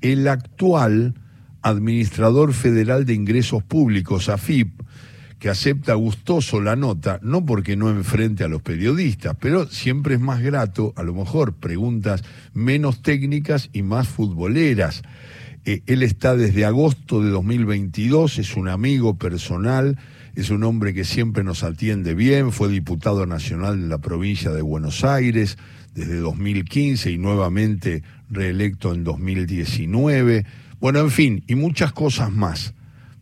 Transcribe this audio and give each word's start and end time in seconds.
el 0.00 0.28
actual 0.28 1.14
administrador 1.62 2.52
federal 2.52 3.04
de 3.04 3.14
ingresos 3.14 3.62
públicos, 3.62 4.28
AFIP, 4.28 4.82
que 5.38 5.48
acepta 5.48 5.94
gustoso 5.94 6.60
la 6.60 6.74
nota, 6.74 7.20
no 7.22 7.46
porque 7.46 7.76
no 7.76 7.90
enfrente 7.90 8.44
a 8.44 8.48
los 8.48 8.62
periodistas, 8.62 9.36
pero 9.40 9.66
siempre 9.66 10.14
es 10.14 10.20
más 10.20 10.42
grato, 10.42 10.92
a 10.96 11.02
lo 11.02 11.14
mejor, 11.14 11.54
preguntas 11.54 12.24
menos 12.54 13.02
técnicas 13.02 13.70
y 13.72 13.82
más 13.82 14.08
futboleras. 14.08 15.02
Eh, 15.64 15.82
él 15.86 16.02
está 16.02 16.34
desde 16.34 16.64
agosto 16.64 17.22
de 17.22 17.30
2022, 17.30 18.38
es 18.38 18.56
un 18.56 18.68
amigo 18.68 19.16
personal, 19.16 19.98
es 20.34 20.50
un 20.50 20.64
hombre 20.64 20.92
que 20.92 21.04
siempre 21.04 21.44
nos 21.44 21.62
atiende 21.62 22.14
bien, 22.14 22.52
fue 22.52 22.68
diputado 22.68 23.26
nacional 23.26 23.80
de 23.80 23.88
la 23.88 23.98
provincia 23.98 24.50
de 24.50 24.62
Buenos 24.62 25.04
Aires 25.04 25.56
desde 25.94 26.16
2015 26.16 27.10
y 27.10 27.18
nuevamente 27.18 28.02
reelecto 28.30 28.94
en 28.94 29.04
2019. 29.04 30.44
Bueno, 30.80 31.00
en 31.00 31.10
fin, 31.10 31.44
y 31.46 31.54
muchas 31.54 31.92
cosas 31.92 32.30
más 32.32 32.74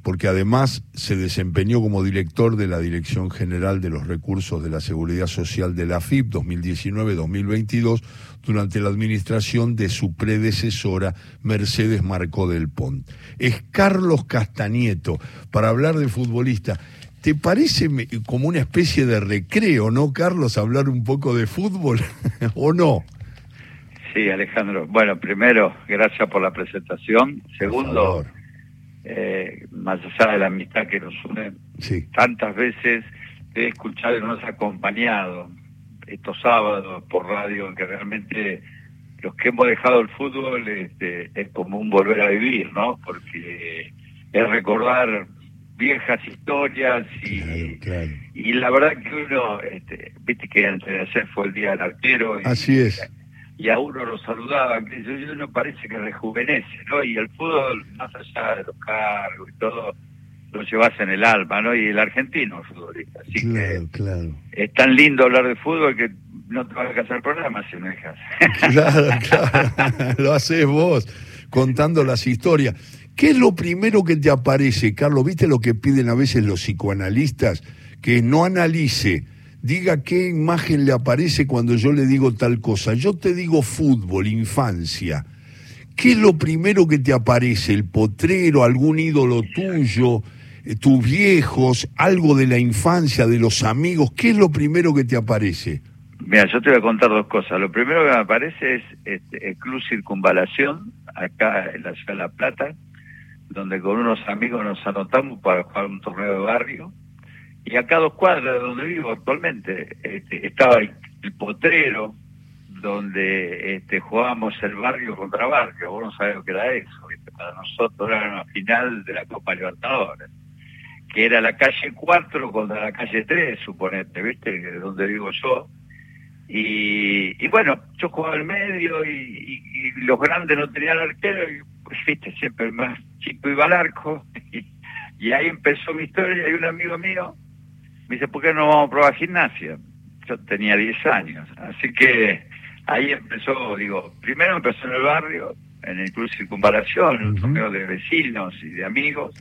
porque 0.07 0.29
además 0.29 0.85
se 0.95 1.17
desempeñó 1.17 1.81
como 1.81 2.05
director 2.05 2.55
de 2.55 2.69
la 2.69 2.79
Dirección 2.79 3.29
General 3.29 3.81
de 3.81 3.91
los 3.91 4.07
Recursos 4.07 4.63
de 4.63 4.71
la 4.71 4.81
Seguridad 4.81 5.27
Social 5.27 5.75
de 5.75 5.85
la 5.85 6.01
FIP 6.01 6.33
2019-2022 6.33 8.05
durante 8.45 8.79
la 8.79 8.89
administración 8.89 9.75
de 9.75 9.89
su 9.89 10.15
predecesora 10.15 11.17
Mercedes 11.43 12.05
Marcó 12.05 12.47
del 12.47 12.69
Pont. 12.69 13.05
Es 13.41 13.65
Carlos 13.73 14.27
Castanieto, 14.27 15.19
para 15.51 15.71
hablar 15.71 15.97
de 15.97 16.07
futbolista. 16.07 16.79
¿Te 17.21 17.35
parece 17.35 17.89
como 18.27 18.47
una 18.47 18.61
especie 18.61 19.07
de 19.07 19.19
recreo, 19.19 19.91
no, 19.91 20.13
Carlos, 20.13 20.57
hablar 20.57 20.89
un 20.89 21.03
poco 21.03 21.35
de 21.35 21.49
fútbol 21.49 22.01
o 22.55 22.73
no? 22.73 23.03
Sí, 24.17 24.31
Alejandro. 24.31 24.87
Bueno, 24.87 25.21
primero, 25.21 25.77
gracias 25.87 26.27
por 26.31 26.41
la 26.41 26.51
presentación. 26.51 27.43
Segundo, 27.59 28.25
eh, 29.05 29.67
más 29.71 30.01
allá 30.03 30.33
de 30.33 30.39
la 30.39 30.47
amistad 30.47 30.87
que 30.87 31.01
nos 31.01 31.13
une, 31.27 31.53
tantas 32.15 32.57
veces 32.57 33.05
he 33.55 33.67
escuchado 33.69 34.17
y 34.17 34.23
nos 34.23 34.43
ha 34.43 34.49
acompañado 34.49 35.51
estos 36.07 36.41
sábados 36.41 37.05
por 37.11 37.27
radio, 37.27 37.75
que 37.75 37.85
realmente 37.85 38.63
los 39.21 39.35
que 39.35 39.51
hemos 39.51 39.67
dejado 39.67 40.01
el 40.01 40.09
fútbol 40.09 40.67
este, 40.67 41.31
es 41.39 41.51
como 41.51 41.79
un 41.79 41.91
volver 41.91 42.23
a 42.23 42.31
vivir, 42.31 42.73
¿no? 42.73 42.99
Porque 43.05 43.93
es 44.33 44.49
recordar 44.49 45.27
viejas 45.77 46.27
historias 46.27 47.07
y, 47.23 47.79
y 48.33 48.53
la 48.55 48.71
verdad 48.71 48.97
que 48.97 49.15
uno, 49.15 49.61
este, 49.61 50.15
viste 50.23 50.49
que 50.49 50.67
antes 50.67 50.89
de 50.89 51.01
ayer 51.01 51.27
fue 51.35 51.49
el 51.49 51.53
día 51.53 51.73
del 51.73 51.83
arquero. 51.83 52.41
Y, 52.41 52.45
Así 52.47 52.79
es 52.79 53.13
y 53.59 53.71
a 53.71 53.79
uno 53.79 54.05
lo 54.05 54.19
saludaba, 54.19 54.85
que 54.85 54.97
eso 55.01 55.35
no 55.35 55.51
parece 55.51 55.89
que 55.89 55.99
rejuvenece, 55.99 56.85
¿no? 56.89 57.03
Y 57.03 57.17
el 57.17 57.29
fútbol, 57.31 57.85
más 57.97 58.11
allá 58.15 58.57
de 58.57 58.65
los 58.65 58.77
cargos 58.77 59.49
y 59.49 59.59
todo, 59.59 59.95
lo 60.53 60.63
llevas 60.63 60.93
en 61.01 61.11
el 61.11 61.25
alma, 61.25 61.63
¿no? 61.63 61.75
Y 61.75 61.87
el 61.87 61.99
argentino 61.99 62.63
futbolista. 62.65 63.21
Así 63.21 63.51
que 63.51 63.87
es 64.53 64.73
tan 64.75 64.95
lindo 64.95 65.25
hablar 65.25 65.49
de 65.49 65.57
fútbol 65.57 65.97
que 65.97 66.11
no 66.49 66.67
te 66.67 66.75
vas 66.75 66.91
a 66.91 66.95
casar 66.95 67.23
programa 67.23 67.63
si 67.71 67.77
no 67.77 67.87
dejas. 67.87 68.17
Claro, 68.71 69.09
claro, 69.29 70.15
lo 70.19 70.33
haces 70.33 70.67
vos, 70.67 71.07
contando 71.49 72.05
las 72.05 72.27
historias. 72.27 72.75
¿Qué 73.17 73.31
es 73.31 73.39
lo 73.39 73.55
primero 73.55 74.05
que 74.05 74.17
te 74.17 74.29
aparece, 74.29 74.95
Carlos? 74.95 75.25
¿Viste 75.25 75.49
lo 75.49 75.59
que 75.59 75.75
piden 75.75 76.11
a 76.11 76.15
veces 76.15 76.45
los 76.45 76.61
psicoanalistas? 76.61 77.63
Que 78.03 78.21
no 78.21 78.45
analice 78.45 79.25
diga 79.67 80.03
qué 80.03 80.29
imagen 80.29 80.85
le 80.85 80.93
aparece 80.93 81.47
cuando 81.47 81.75
yo 81.75 81.93
le 81.93 82.07
digo 82.07 82.33
tal 82.33 82.61
cosa. 82.61 82.95
Yo 82.95 83.15
te 83.15 83.35
digo 83.35 83.63
fútbol, 83.63 84.29
infancia. 84.29 85.27
¿Qué 85.97 86.13
es 86.13 86.19
lo 86.19 86.39
primero 86.39 86.87
que 86.87 86.99
te 86.99 87.13
aparece? 87.13 87.73
¿El 87.73 87.85
potrero, 87.85 88.63
algún 88.63 88.99
ídolo 88.99 89.43
tuyo, 89.55 90.23
eh, 90.65 90.77
tus 90.77 91.05
viejos, 91.05 91.89
algo 91.97 92.37
de 92.37 92.47
la 92.47 92.59
infancia, 92.59 93.27
de 93.27 93.39
los 93.39 93.65
amigos? 93.65 94.13
¿Qué 94.17 94.31
es 94.31 94.39
lo 94.39 94.51
primero 94.51 94.95
que 94.95 95.05
te 95.05 95.17
aparece? 95.17 95.83
Mira, 96.21 96.47
yo 96.53 96.61
te 96.61 96.71
voy 96.71 96.79
a 96.79 96.83
contar 96.83 97.11
dos 97.11 97.27
cosas. 97.27 97.59
Lo 97.61 97.73
primero 97.73 98.05
que 98.05 98.11
me 98.11 98.17
aparece 98.17 98.77
es 98.77 98.83
este, 99.05 99.51
el 99.51 99.57
Club 99.57 99.81
Circunvalación, 99.89 100.93
acá 101.15 101.71
en 101.75 101.83
la 101.83 101.93
ciudad 101.95 102.13
de 102.13 102.15
La 102.15 102.29
Plata, 102.29 102.75
donde 103.49 103.81
con 103.81 103.99
unos 103.99 104.19
amigos 104.29 104.65
nos 104.65 104.87
anotamos 104.87 105.41
para 105.41 105.65
jugar 105.65 105.87
un 105.87 106.01
torneo 106.01 106.33
de 106.33 106.39
barrio 106.39 106.93
y 107.67 107.77
acá 107.77 107.97
a 107.97 108.01
dos 108.01 108.15
cuadras 108.15 108.55
de 108.55 108.61
donde 108.61 108.85
vivo 108.85 109.11
actualmente 109.11 109.97
este, 110.03 110.47
estaba 110.47 110.79
el, 110.79 110.95
potrero 111.37 112.15
donde 112.81 113.75
este, 113.75 113.99
jugábamos 113.99 114.55
el 114.63 114.77
barrio 114.77 115.17
contra 115.17 115.47
barrio, 115.47 115.91
vos 115.91 116.05
no 116.05 116.13
sabés 116.13 116.37
lo 116.37 116.45
que 116.45 116.53
era 116.53 116.73
eso, 116.73 117.09
para 117.37 117.53
nosotros 117.55 118.09
era 118.09 118.33
una 118.33 118.45
final 118.45 119.05
de 119.05 119.13
la 119.13 119.27
Copa 119.27 119.57
Libertadores, 119.57 120.31
que 121.13 121.25
era 121.27 121.41
la 121.41 121.57
calle 121.57 121.93
4 121.93 122.53
contra 122.53 122.85
la 122.85 122.93
calle 122.93 123.25
3, 123.25 123.59
suponete, 123.65 124.23
¿viste? 124.23 124.79
Donde 124.79 125.07
vivo 125.07 125.31
yo. 125.33 125.69
Y, 126.49 127.45
y 127.45 127.49
bueno, 127.49 127.83
yo 127.97 128.09
jugaba 128.09 128.37
al 128.37 128.45
medio 128.45 129.05
y, 129.05 129.63
los 129.97 130.21
grandes 130.21 130.57
no 130.57 130.71
tenían 130.71 130.99
arquero 130.99 131.51
y 131.51 131.61
pues 131.83 131.99
viste, 132.07 132.33
siempre 132.37 132.67
el 132.67 132.73
más 132.73 132.99
chico 133.19 133.49
iba 133.49 133.65
al 133.65 133.73
arco. 133.73 134.25
y 135.19 135.33
ahí 135.33 135.47
empezó 135.47 135.93
mi 135.93 136.05
historia 136.05 136.49
y 136.49 136.53
un 136.53 136.65
amigo 136.65 136.97
mío 136.99 137.35
me 138.09 138.17
dice, 138.17 138.29
¿por 138.29 138.43
qué 138.43 138.55
no 138.55 138.69
vamos 138.69 138.89
a 138.89 138.91
probar 138.91 139.15
gimnasia? 139.15 139.79
Yo 140.27 140.39
tenía 140.41 140.77
10 140.77 141.07
años, 141.07 141.49
así 141.57 141.93
que 141.93 142.47
ahí 142.87 143.13
empezó, 143.13 143.77
digo, 143.77 144.13
primero 144.21 144.57
empezó 144.57 144.87
en 144.87 144.95
el 144.95 145.03
barrio, 145.03 145.55
en 145.83 146.01
el 146.01 146.13
Club 146.13 146.29
Circunvalación, 146.31 147.17
en 147.17 147.27
un 147.29 147.41
torneo 147.41 147.71
de 147.71 147.87
vecinos 147.87 148.55
y 148.63 148.71
de 148.71 148.85
amigos, 148.85 149.35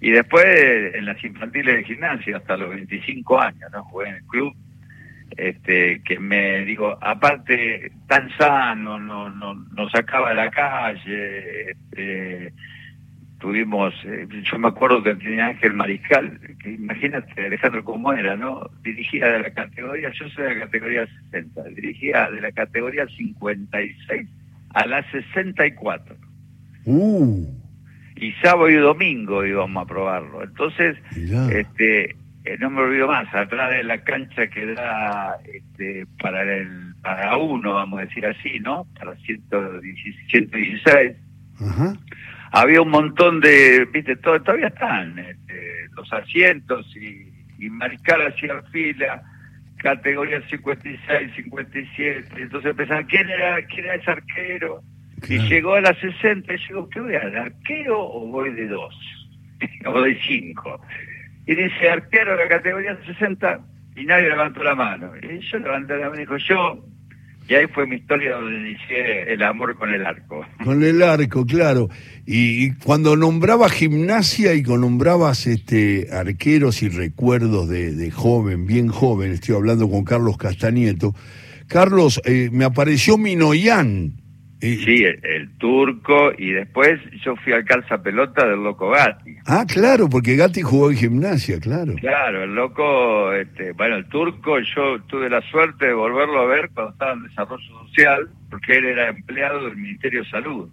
y 0.00 0.10
después 0.10 0.46
en 0.94 1.04
las 1.04 1.22
infantiles 1.22 1.76
de 1.76 1.84
gimnasia 1.84 2.36
hasta 2.36 2.56
los 2.56 2.70
25 2.70 3.40
años, 3.40 3.70
¿no? 3.72 3.84
Jugué 3.84 4.08
en 4.08 4.14
el 4.16 4.22
club, 4.24 4.54
este, 5.36 6.02
que 6.02 6.18
me 6.18 6.64
digo, 6.64 6.96
aparte 7.00 7.92
tan 8.06 8.30
sano, 8.36 8.98
no, 8.98 9.28
no, 9.28 9.54
no 9.54 9.90
sacaba 9.90 10.30
de 10.30 10.34
la 10.36 10.50
calle, 10.50 11.70
este, 11.72 12.52
tuvimos, 13.38 13.94
eh, 14.04 14.26
yo 14.42 14.58
me 14.58 14.68
acuerdo 14.68 15.02
que 15.02 15.14
tenía 15.14 15.46
Ángel 15.46 15.74
Mariscal, 15.74 16.38
que 16.62 16.72
imagínate 16.72 17.46
Alejandro 17.46 17.84
cómo 17.84 18.12
era, 18.12 18.36
¿no? 18.36 18.68
Dirigía 18.82 19.28
de 19.28 19.40
la 19.40 19.50
categoría, 19.50 20.10
yo 20.12 20.28
soy 20.30 20.44
de 20.44 20.54
la 20.54 20.60
categoría 20.60 21.06
60, 21.30 21.62
dirigía 21.70 22.30
de 22.30 22.40
la 22.40 22.52
categoría 22.52 23.06
56 23.06 24.28
a 24.74 24.86
la 24.86 25.10
64. 25.10 26.16
Uh. 26.84 27.46
Y 28.16 28.32
sábado 28.42 28.68
y 28.68 28.74
domingo 28.74 29.44
íbamos 29.44 29.84
a 29.84 29.86
probarlo. 29.86 30.42
Entonces, 30.42 30.96
este 31.14 32.16
eh, 32.44 32.56
no 32.58 32.70
me 32.70 32.80
olvido 32.80 33.06
más, 33.06 33.32
atrás 33.32 33.70
de 33.70 33.84
la 33.84 34.02
cancha 34.02 34.48
que 34.48 34.74
da 34.74 35.36
este, 35.52 36.06
para 36.20 36.42
el 36.42 36.88
para 37.00 37.36
uno, 37.36 37.74
vamos 37.74 38.00
a 38.00 38.06
decir 38.06 38.26
así, 38.26 38.58
¿no? 38.58 38.84
Para 38.98 39.14
116. 39.16 41.16
Ajá 41.60 41.94
había 42.52 42.82
un 42.82 42.90
montón 42.90 43.40
de, 43.40 43.86
viste, 43.92 44.16
todavía 44.16 44.68
están 44.68 45.18
este, 45.18 45.88
los 45.94 46.12
asientos 46.12 46.86
y, 46.96 47.32
y 47.58 47.70
Mariscal 47.70 48.26
hacía 48.26 48.62
fila, 48.72 49.22
categoría 49.78 50.40
56, 50.48 51.32
57, 51.36 52.28
entonces 52.36 52.70
empezaban, 52.70 53.06
¿quién 53.06 53.28
era, 53.28 53.60
quién 53.66 53.84
era 53.84 53.94
ese 53.94 54.10
arquero? 54.10 54.82
Y 55.28 55.38
llegó 55.48 55.74
a 55.74 55.80
las 55.80 55.98
60 55.98 56.54
y 56.54 56.58
digo, 56.68 56.88
¿qué 56.90 57.00
voy 57.00 57.14
a 57.16 57.20
dar, 57.20 57.36
arquero 57.36 58.00
o 58.00 58.26
voy 58.28 58.52
de 58.52 58.68
dos? 58.68 58.94
o 59.86 60.00
de 60.00 60.18
cinco. 60.22 60.80
Y 61.46 61.54
dice, 61.54 61.90
arquero 61.90 62.36
de 62.36 62.44
la 62.44 62.48
categoría 62.48 62.98
60 63.04 63.60
y 63.96 64.04
nadie 64.04 64.28
levantó 64.28 64.62
la 64.62 64.74
mano. 64.74 65.12
Y 65.20 65.40
yo 65.40 65.58
levanté 65.58 65.96
la 65.96 66.08
mano 66.08 66.16
y 66.16 66.20
dijo, 66.20 66.36
yo 66.36 66.84
y 67.48 67.54
ahí 67.54 67.66
fue 67.66 67.86
mi 67.86 67.96
historia 67.96 68.36
donde 68.36 68.70
inicié 68.70 69.32
el 69.32 69.42
amor 69.42 69.74
con 69.76 69.92
el 69.92 70.04
arco. 70.04 70.44
Con 70.64 70.82
el 70.82 71.02
arco, 71.02 71.46
claro. 71.46 71.88
Y, 72.26 72.74
cuando 72.74 73.16
nombraba 73.16 73.70
gimnasia 73.70 74.52
y 74.54 74.62
cuando 74.62 74.86
nombrabas 74.86 75.46
este, 75.46 76.08
arqueros 76.12 76.82
y 76.82 76.90
recuerdos 76.90 77.68
de, 77.68 78.10
joven, 78.10 78.66
bien 78.66 78.88
joven, 78.88 79.32
estoy 79.32 79.54
hablando 79.54 79.88
con 79.88 80.04
Carlos 80.04 80.36
Castanieto. 80.36 81.14
Carlos, 81.68 82.20
eh, 82.24 82.50
me 82.52 82.66
apareció 82.66 83.16
Minoyán 83.16 84.17
Sí, 84.60 85.04
el, 85.04 85.56
turco 85.58 86.32
y 86.36 86.50
después 86.50 87.00
yo 87.24 87.36
fui 87.36 87.52
al 87.52 87.64
calza 87.64 88.02
pelota 88.02 88.46
del 88.46 88.62
loco 88.62 88.90
Gatti. 88.90 89.36
Ah, 89.46 89.64
claro, 89.66 90.08
porque 90.08 90.34
Gatti 90.34 90.62
jugó 90.62 90.90
en 90.90 90.96
gimnasia, 90.96 91.60
claro. 91.60 91.94
Claro, 91.94 92.42
el 92.42 92.54
loco, 92.54 93.32
este, 93.32 93.72
bueno, 93.72 93.96
el 93.96 94.08
turco 94.08 94.58
yo 94.58 95.00
tuve 95.06 95.30
la 95.30 95.40
suerte 95.42 95.86
de 95.86 95.92
volverlo 95.92 96.40
a 96.40 96.46
ver 96.46 96.70
cuando 96.74 96.92
estaba 96.92 97.12
en 97.12 97.22
desarrollo 97.22 97.86
social, 97.86 98.28
porque 98.50 98.78
él 98.78 98.86
era 98.86 99.10
empleado 99.10 99.64
del 99.64 99.76
Ministerio 99.76 100.24
de 100.24 100.30
Salud. 100.30 100.68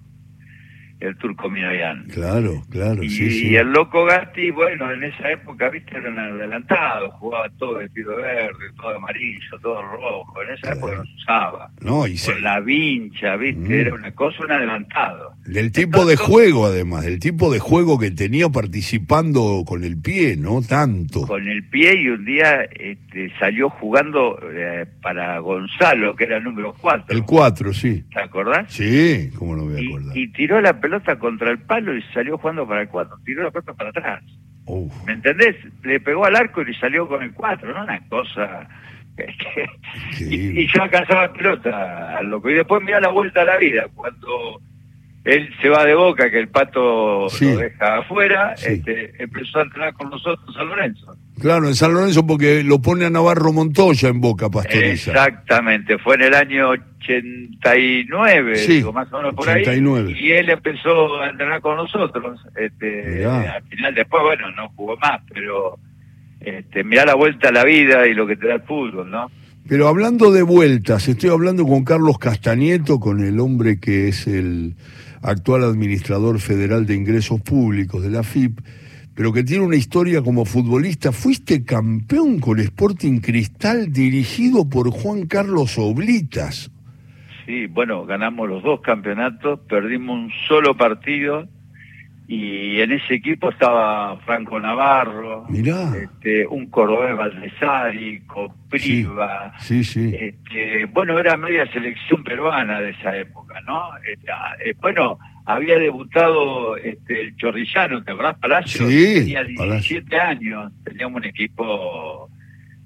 El 1.00 1.15
turco 1.18 1.50
Minoyan. 1.50 2.06
Claro, 2.13 2.62
claro, 2.69 3.03
y, 3.03 3.09
sí, 3.09 3.30
sí. 3.31 3.47
y 3.50 3.56
el 3.57 3.71
loco 3.71 4.06
Gatti, 4.06 4.50
bueno, 4.51 4.92
en 4.92 5.03
esa 5.03 5.31
época, 5.31 5.69
viste, 5.69 5.97
era 5.97 6.09
un 6.09 6.18
adelantado, 6.19 7.12
jugaba 7.12 7.50
todo 7.59 7.75
vestido 7.75 8.15
verde, 8.15 8.65
todo 8.77 8.95
amarillo, 8.95 9.59
todo 9.62 9.81
rojo, 9.81 10.42
en 10.44 10.50
esa 10.53 10.62
Claro. 10.62 10.77
época 10.77 10.95
no 10.97 11.06
se 11.06 11.13
usaba. 11.15 11.69
No, 11.81 12.07
y 12.07 12.18
se- 12.18 12.31
Con 12.33 12.42
la 12.44 12.59
vincha, 12.62 13.36
viste, 13.36 13.59
Mm. 13.69 13.71
era 13.74 13.94
una 13.94 14.12
cosa, 14.13 14.44
un 14.44 14.51
adelantado. 14.51 15.33
Del 15.45 15.71
tipo 15.71 16.06
de 16.06 16.15
juego, 16.15 16.65
además, 16.65 17.03
del 17.03 17.19
tipo 17.19 17.51
de 17.51 17.59
juego 17.59 18.00
que 18.00 18.12
tenía 18.12 18.50
participando 18.50 19.63
con 19.68 19.83
el 19.83 20.00
pie, 20.01 20.38
¿no? 20.38 20.62
Tanto. 20.62 21.21
Con 21.27 21.47
el 21.47 21.63
pie 21.69 22.01
y 22.01 22.07
un 22.09 22.24
día 22.25 22.63
este, 22.63 23.31
salió 23.39 23.69
jugando 23.69 24.39
eh, 24.51 24.86
para 25.01 25.38
Gonzalo, 25.39 26.15
que 26.15 26.24
era 26.25 26.38
el 26.38 26.44
número 26.44 26.74
4. 26.80 27.06
El 27.15 27.24
4, 27.24 27.74
sí. 27.74 28.03
¿Te 28.13 28.21
acordás? 28.21 28.71
Sí, 28.71 29.30
¿cómo 29.38 29.56
no 29.56 29.65
voy 29.65 29.75
a 29.75 29.81
Y, 29.81 29.88
acordar? 29.88 30.18
y 30.18 30.27
tiró 30.31 30.62
la 30.62 30.80
pelota 30.86 31.18
contra 31.18 31.50
el 31.50 31.58
palo 31.58 31.98
y 31.98 32.02
salió 32.14 32.38
jugando 32.38 32.68
para 32.68 32.84
el 32.84 32.90
4. 32.90 33.18
Tiró 33.26 33.42
la 33.42 33.50
pelota 33.50 33.74
para 33.74 33.90
atrás. 33.90 34.24
¿Me 35.08 35.14
entendés? 35.14 35.56
Le 35.84 36.00
pegó 36.00 36.26
al 36.26 36.36
arco 36.36 36.62
y 36.62 36.76
salió 36.76 37.08
con 37.08 37.24
el 37.24 37.34
4, 37.34 37.74
¿no? 37.74 37.84
Una 37.84 38.00
cosa... 38.08 38.68
y, 40.20 40.62
y 40.62 40.68
yo 40.68 40.84
alcanzaba 40.84 41.34
pelota 41.34 42.18
al 42.18 42.28
loco. 42.28 42.52
Y 42.52 42.54
después 42.54 42.84
me 42.84 42.92
da 42.92 43.00
la 43.00 43.10
vuelta 43.10 43.42
a 43.42 43.46
la 43.46 43.58
vida. 43.58 43.88
Cuando 43.96 44.62
él 45.25 45.50
se 45.62 45.69
va 45.69 45.83
de 45.86 45.95
boca, 45.95 46.30
que 46.30 46.39
el 46.39 46.48
pato 46.48 47.27
Sí. 47.30 47.45
lo 47.51 47.57
deja 47.57 47.98
afuera, 47.98 48.56
Sí. 48.56 48.74
este, 48.74 49.22
empezó 49.22 49.60
a 49.60 49.63
entrenar 49.63 49.94
con 49.95 50.10
nosotros 50.10 50.56
San 50.56 50.68
Lorenzo. 50.69 51.16
Claro, 51.42 51.68
en 51.68 51.75
San 51.75 51.94
Lorenzo 51.94 52.25
porque 52.25 52.63
lo 52.63 52.80
pone 52.81 53.06
a 53.06 53.10
Navarro 53.10 53.51
Montoya 53.51 54.07
en 54.10 54.22
Boca 54.22 54.50
Pastoriza. 54.50 55.12
Exactamente, 55.12 55.98
fue 55.98 56.16
en 56.16 56.22
el 56.22 56.33
año 56.33 56.69
89, 56.69 58.56
Sí, 58.56 58.74
digo, 58.75 58.94
más 58.94 59.12
o 59.12 59.18
menos 59.18 59.36
por 59.36 59.48
89. 59.50 60.13
ahí, 60.16 60.25
y 60.25 60.31
él 60.31 60.50
empezó 60.50 61.19
a 61.22 61.30
entrenar 61.30 61.62
con 61.62 61.75
nosotros. 61.78 62.39
Este, 62.56 63.16
Mirá. 63.18 63.54
al 63.56 63.63
final, 63.63 63.95
después, 63.95 64.24
bueno, 64.24 64.51
no 64.51 64.69
jugó 64.75 64.95
más, 64.98 65.21
pero 65.33 65.78
este, 66.39 66.83
mirá 66.83 67.06
la 67.06 67.16
vuelta 67.16 67.50
a 67.50 67.51
la 67.51 67.63
vida 67.63 68.07
y 68.07 68.13
lo 68.13 68.28
que 68.28 68.36
te 68.38 68.48
da 68.48 68.56
el 68.56 68.62
fútbol, 68.62 69.10
¿no? 69.10 69.30
Pero 69.68 69.88
hablando 69.88 70.31
de 70.31 70.44
vueltas, 70.44 71.07
estoy 71.07 71.31
hablando 71.31 71.66
con 71.66 71.83
Carlos 71.83 72.19
Castañeto, 72.19 73.00
con 73.00 73.24
el 73.25 73.39
hombre 73.39 73.80
que 73.80 74.10
es 74.10 74.28
el 74.28 74.75
actual 75.22 75.64
administrador 75.64 76.40
federal 76.40 76.86
de 76.86 76.96
ingresos 76.96 77.42
públicos 77.42 78.02
de 78.04 78.10
la 78.10 78.24
FIP, 78.24 78.60
pero 79.16 79.32
que 79.32 79.44
tiene 79.44 79.64
una 79.64 79.76
historia 79.76 80.22
como 80.22 80.46
futbolista. 80.46 81.12
Fuiste 81.12 81.64
campeón 81.64 82.40
con 82.40 82.60
Sporting 82.60 83.20
Cristal 83.20 83.92
dirigido 83.92 84.70
por 84.70 84.92
Juan 84.92 85.26
Carlos 85.26 85.78
Oblitas. 85.78 86.72
Sí, 87.46 87.68
bueno, 87.68 88.06
ganamos 88.06 88.50
los 88.50 88.64
dos 88.64 88.82
campeonatos, 88.82 89.60
perdimos 89.70 90.18
un 90.18 90.32
solo 90.48 90.76
partido 90.76 91.48
y 92.27 92.81
en 92.81 92.92
ese 92.92 93.16
equipo 93.16 93.50
estaba 93.50 94.18
Franco 94.25 94.60
Navarro, 94.60 95.45
Mirá. 95.50 95.95
este, 95.95 96.48
un 96.48 96.68
cordobés 96.72 97.16
Valdesari, 97.16 98.22
Copriva, 98.22 99.54
Sí, 99.60 99.83
sí. 99.83 100.12
Este, 100.19 100.86
bueno, 100.86 101.19
era 101.19 101.38
media 101.38 101.72
selección 101.72 102.24
peruana 102.24 102.80
de 102.81 102.89
esa 102.92 103.16
época, 103.16 103.62
¿no? 103.62 103.89
Este, 103.98 104.31
eh, 104.69 104.74
bueno, 104.81 105.19
había 105.45 105.77
debutado 105.77 106.75
este, 106.77 107.22
el 107.22 107.36
Chorrillano, 107.38 108.04
¿te 108.04 108.12
acordás, 108.12 108.38
Palacio? 108.39 108.88
Tenía 108.88 109.44
17 109.44 109.56
Palacio. 110.10 110.21
años, 110.21 110.71
teníamos 110.83 111.18
un 111.18 111.25
equipo 111.25 112.30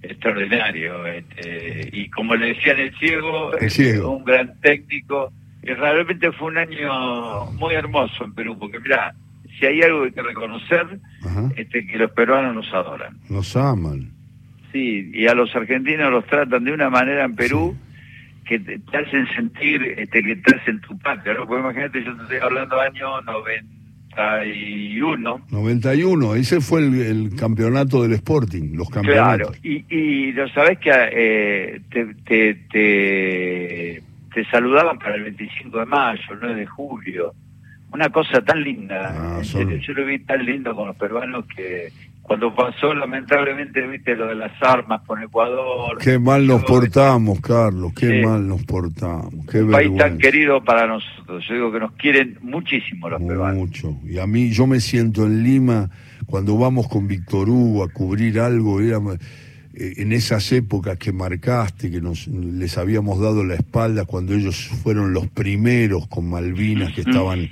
extraordinario. 0.01 1.05
Este, 1.07 1.89
y 1.93 2.09
como 2.09 2.35
le 2.35 2.47
decían 2.55 2.79
el 2.79 2.93
ciego, 2.97 3.55
El 3.57 3.69
ciego. 3.71 4.11
un 4.11 4.23
gran 4.25 4.59
técnico. 4.61 5.31
Y 5.61 5.73
realmente 5.73 6.31
fue 6.33 6.47
un 6.49 6.57
año 6.57 7.45
muy 7.53 7.73
hermoso 7.75 8.23
en 8.23 8.33
Perú, 8.33 8.57
porque 8.57 8.79
mira, 8.79 9.13
si 9.59 9.65
hay 9.65 9.81
algo 9.81 10.01
que 10.01 10.07
hay 10.07 10.11
que 10.13 10.21
reconocer, 10.23 10.99
Ajá. 11.25 11.49
este, 11.57 11.85
que 11.85 11.97
los 11.97 12.11
peruanos 12.11 12.55
nos 12.55 12.73
adoran. 12.73 13.17
Nos 13.29 13.55
aman. 13.55 14.11
Sí, 14.71 15.09
y 15.13 15.27
a 15.27 15.33
los 15.33 15.53
argentinos 15.55 16.11
los 16.11 16.25
tratan 16.27 16.63
de 16.63 16.71
una 16.71 16.89
manera 16.89 17.25
en 17.25 17.35
Perú 17.35 17.75
que 18.45 18.59
te, 18.59 18.79
te 18.79 18.97
hacen 18.97 19.27
sentir 19.35 19.81
este, 19.97 20.23
que 20.23 20.31
estás 20.33 20.67
en 20.67 20.79
tu 20.81 20.97
patria, 20.99 21.33
¿no? 21.33 21.45
Porque 21.47 21.61
imagínate, 21.61 22.03
yo 22.03 22.15
te 22.15 22.23
estoy 22.23 22.37
hablando 22.37 22.79
año 22.79 23.21
91. 23.21 25.41
91, 25.51 26.35
ese 26.35 26.61
fue 26.61 26.81
el, 26.81 26.93
el 27.01 27.35
campeonato 27.35 28.01
del 28.03 28.13
Sporting, 28.13 28.75
los 28.75 28.89
Claro, 28.89 29.07
campeonatos. 29.07 29.57
y, 29.63 29.85
y 29.95 30.31
lo 30.33 30.47
sabés 30.49 30.77
que 30.79 30.91
eh, 30.93 31.81
te, 31.91 32.05
te, 32.25 32.53
te, 32.71 34.03
te 34.33 34.45
saludaban 34.51 34.97
para 34.99 35.15
el 35.15 35.23
25 35.23 35.79
de 35.79 35.85
mayo, 35.85 36.21
el 36.31 36.37
9 36.41 36.55
de 36.59 36.65
julio. 36.65 37.33
Una 37.91 38.09
cosa 38.09 38.41
tan 38.41 38.63
linda. 38.63 39.13
Ah, 39.17 39.35
En 39.39 39.45
son- 39.45 39.61
serio, 39.67 39.77
Yo 39.85 39.93
lo 39.93 40.05
vi 40.05 40.19
tan 40.19 40.45
lindo 40.45 40.75
con 40.75 40.87
los 40.87 40.95
peruanos 40.95 41.45
que 41.55 41.89
cuando 42.21 42.53
pasó 42.53 42.93
lamentablemente, 42.93 43.81
viste, 43.87 44.15
lo 44.15 44.27
de 44.27 44.35
las 44.35 44.51
armas 44.61 45.01
con 45.07 45.21
Ecuador. 45.23 45.97
Qué 45.97 46.19
mal 46.19 46.45
nos 46.45 46.63
portamos, 46.63 47.39
Carlos, 47.41 47.91
qué 47.95 48.19
Sí. 48.21 48.25
mal 48.27 48.47
nos 48.47 48.63
portamos, 48.65 49.33
qué 49.51 49.63
un 49.63 49.71
país 49.71 49.95
tan 49.97 50.19
querido 50.19 50.63
para 50.63 50.85
nosotros. 50.85 51.43
Yo 51.47 51.55
digo 51.55 51.71
que 51.71 51.79
nos 51.79 51.91
quieren 51.93 52.37
muchísimo 52.41 53.09
los 53.09 53.19
peruanos. 53.23 53.57
Mucho. 53.57 53.97
Y 54.05 54.19
a 54.19 54.27
mí, 54.27 54.51
yo 54.51 54.67
me 54.67 54.79
siento 54.79 55.25
en 55.25 55.43
Lima, 55.43 55.89
cuando 56.27 56.55
vamos 56.55 56.87
con 56.87 57.07
Víctor 57.07 57.49
Hugo 57.49 57.83
a 57.83 57.89
cubrir 57.89 58.39
algo, 58.39 58.79
era, 58.79 58.97
eh, 59.73 59.93
en 59.97 60.11
esas 60.11 60.51
épocas 60.51 60.99
que 60.99 61.11
marcaste, 61.11 61.89
que 61.89 61.99
nos 62.01 62.27
les 62.27 62.77
habíamos 62.77 63.19
dado 63.19 63.43
la 63.43 63.55
espalda 63.55 64.05
cuando 64.05 64.35
ellos 64.35 64.67
fueron 64.83 65.13
los 65.13 65.27
primeros 65.29 66.07
con 66.07 66.29
Malvinas 66.29 66.93
que 66.93 67.01
estaban 67.01 67.49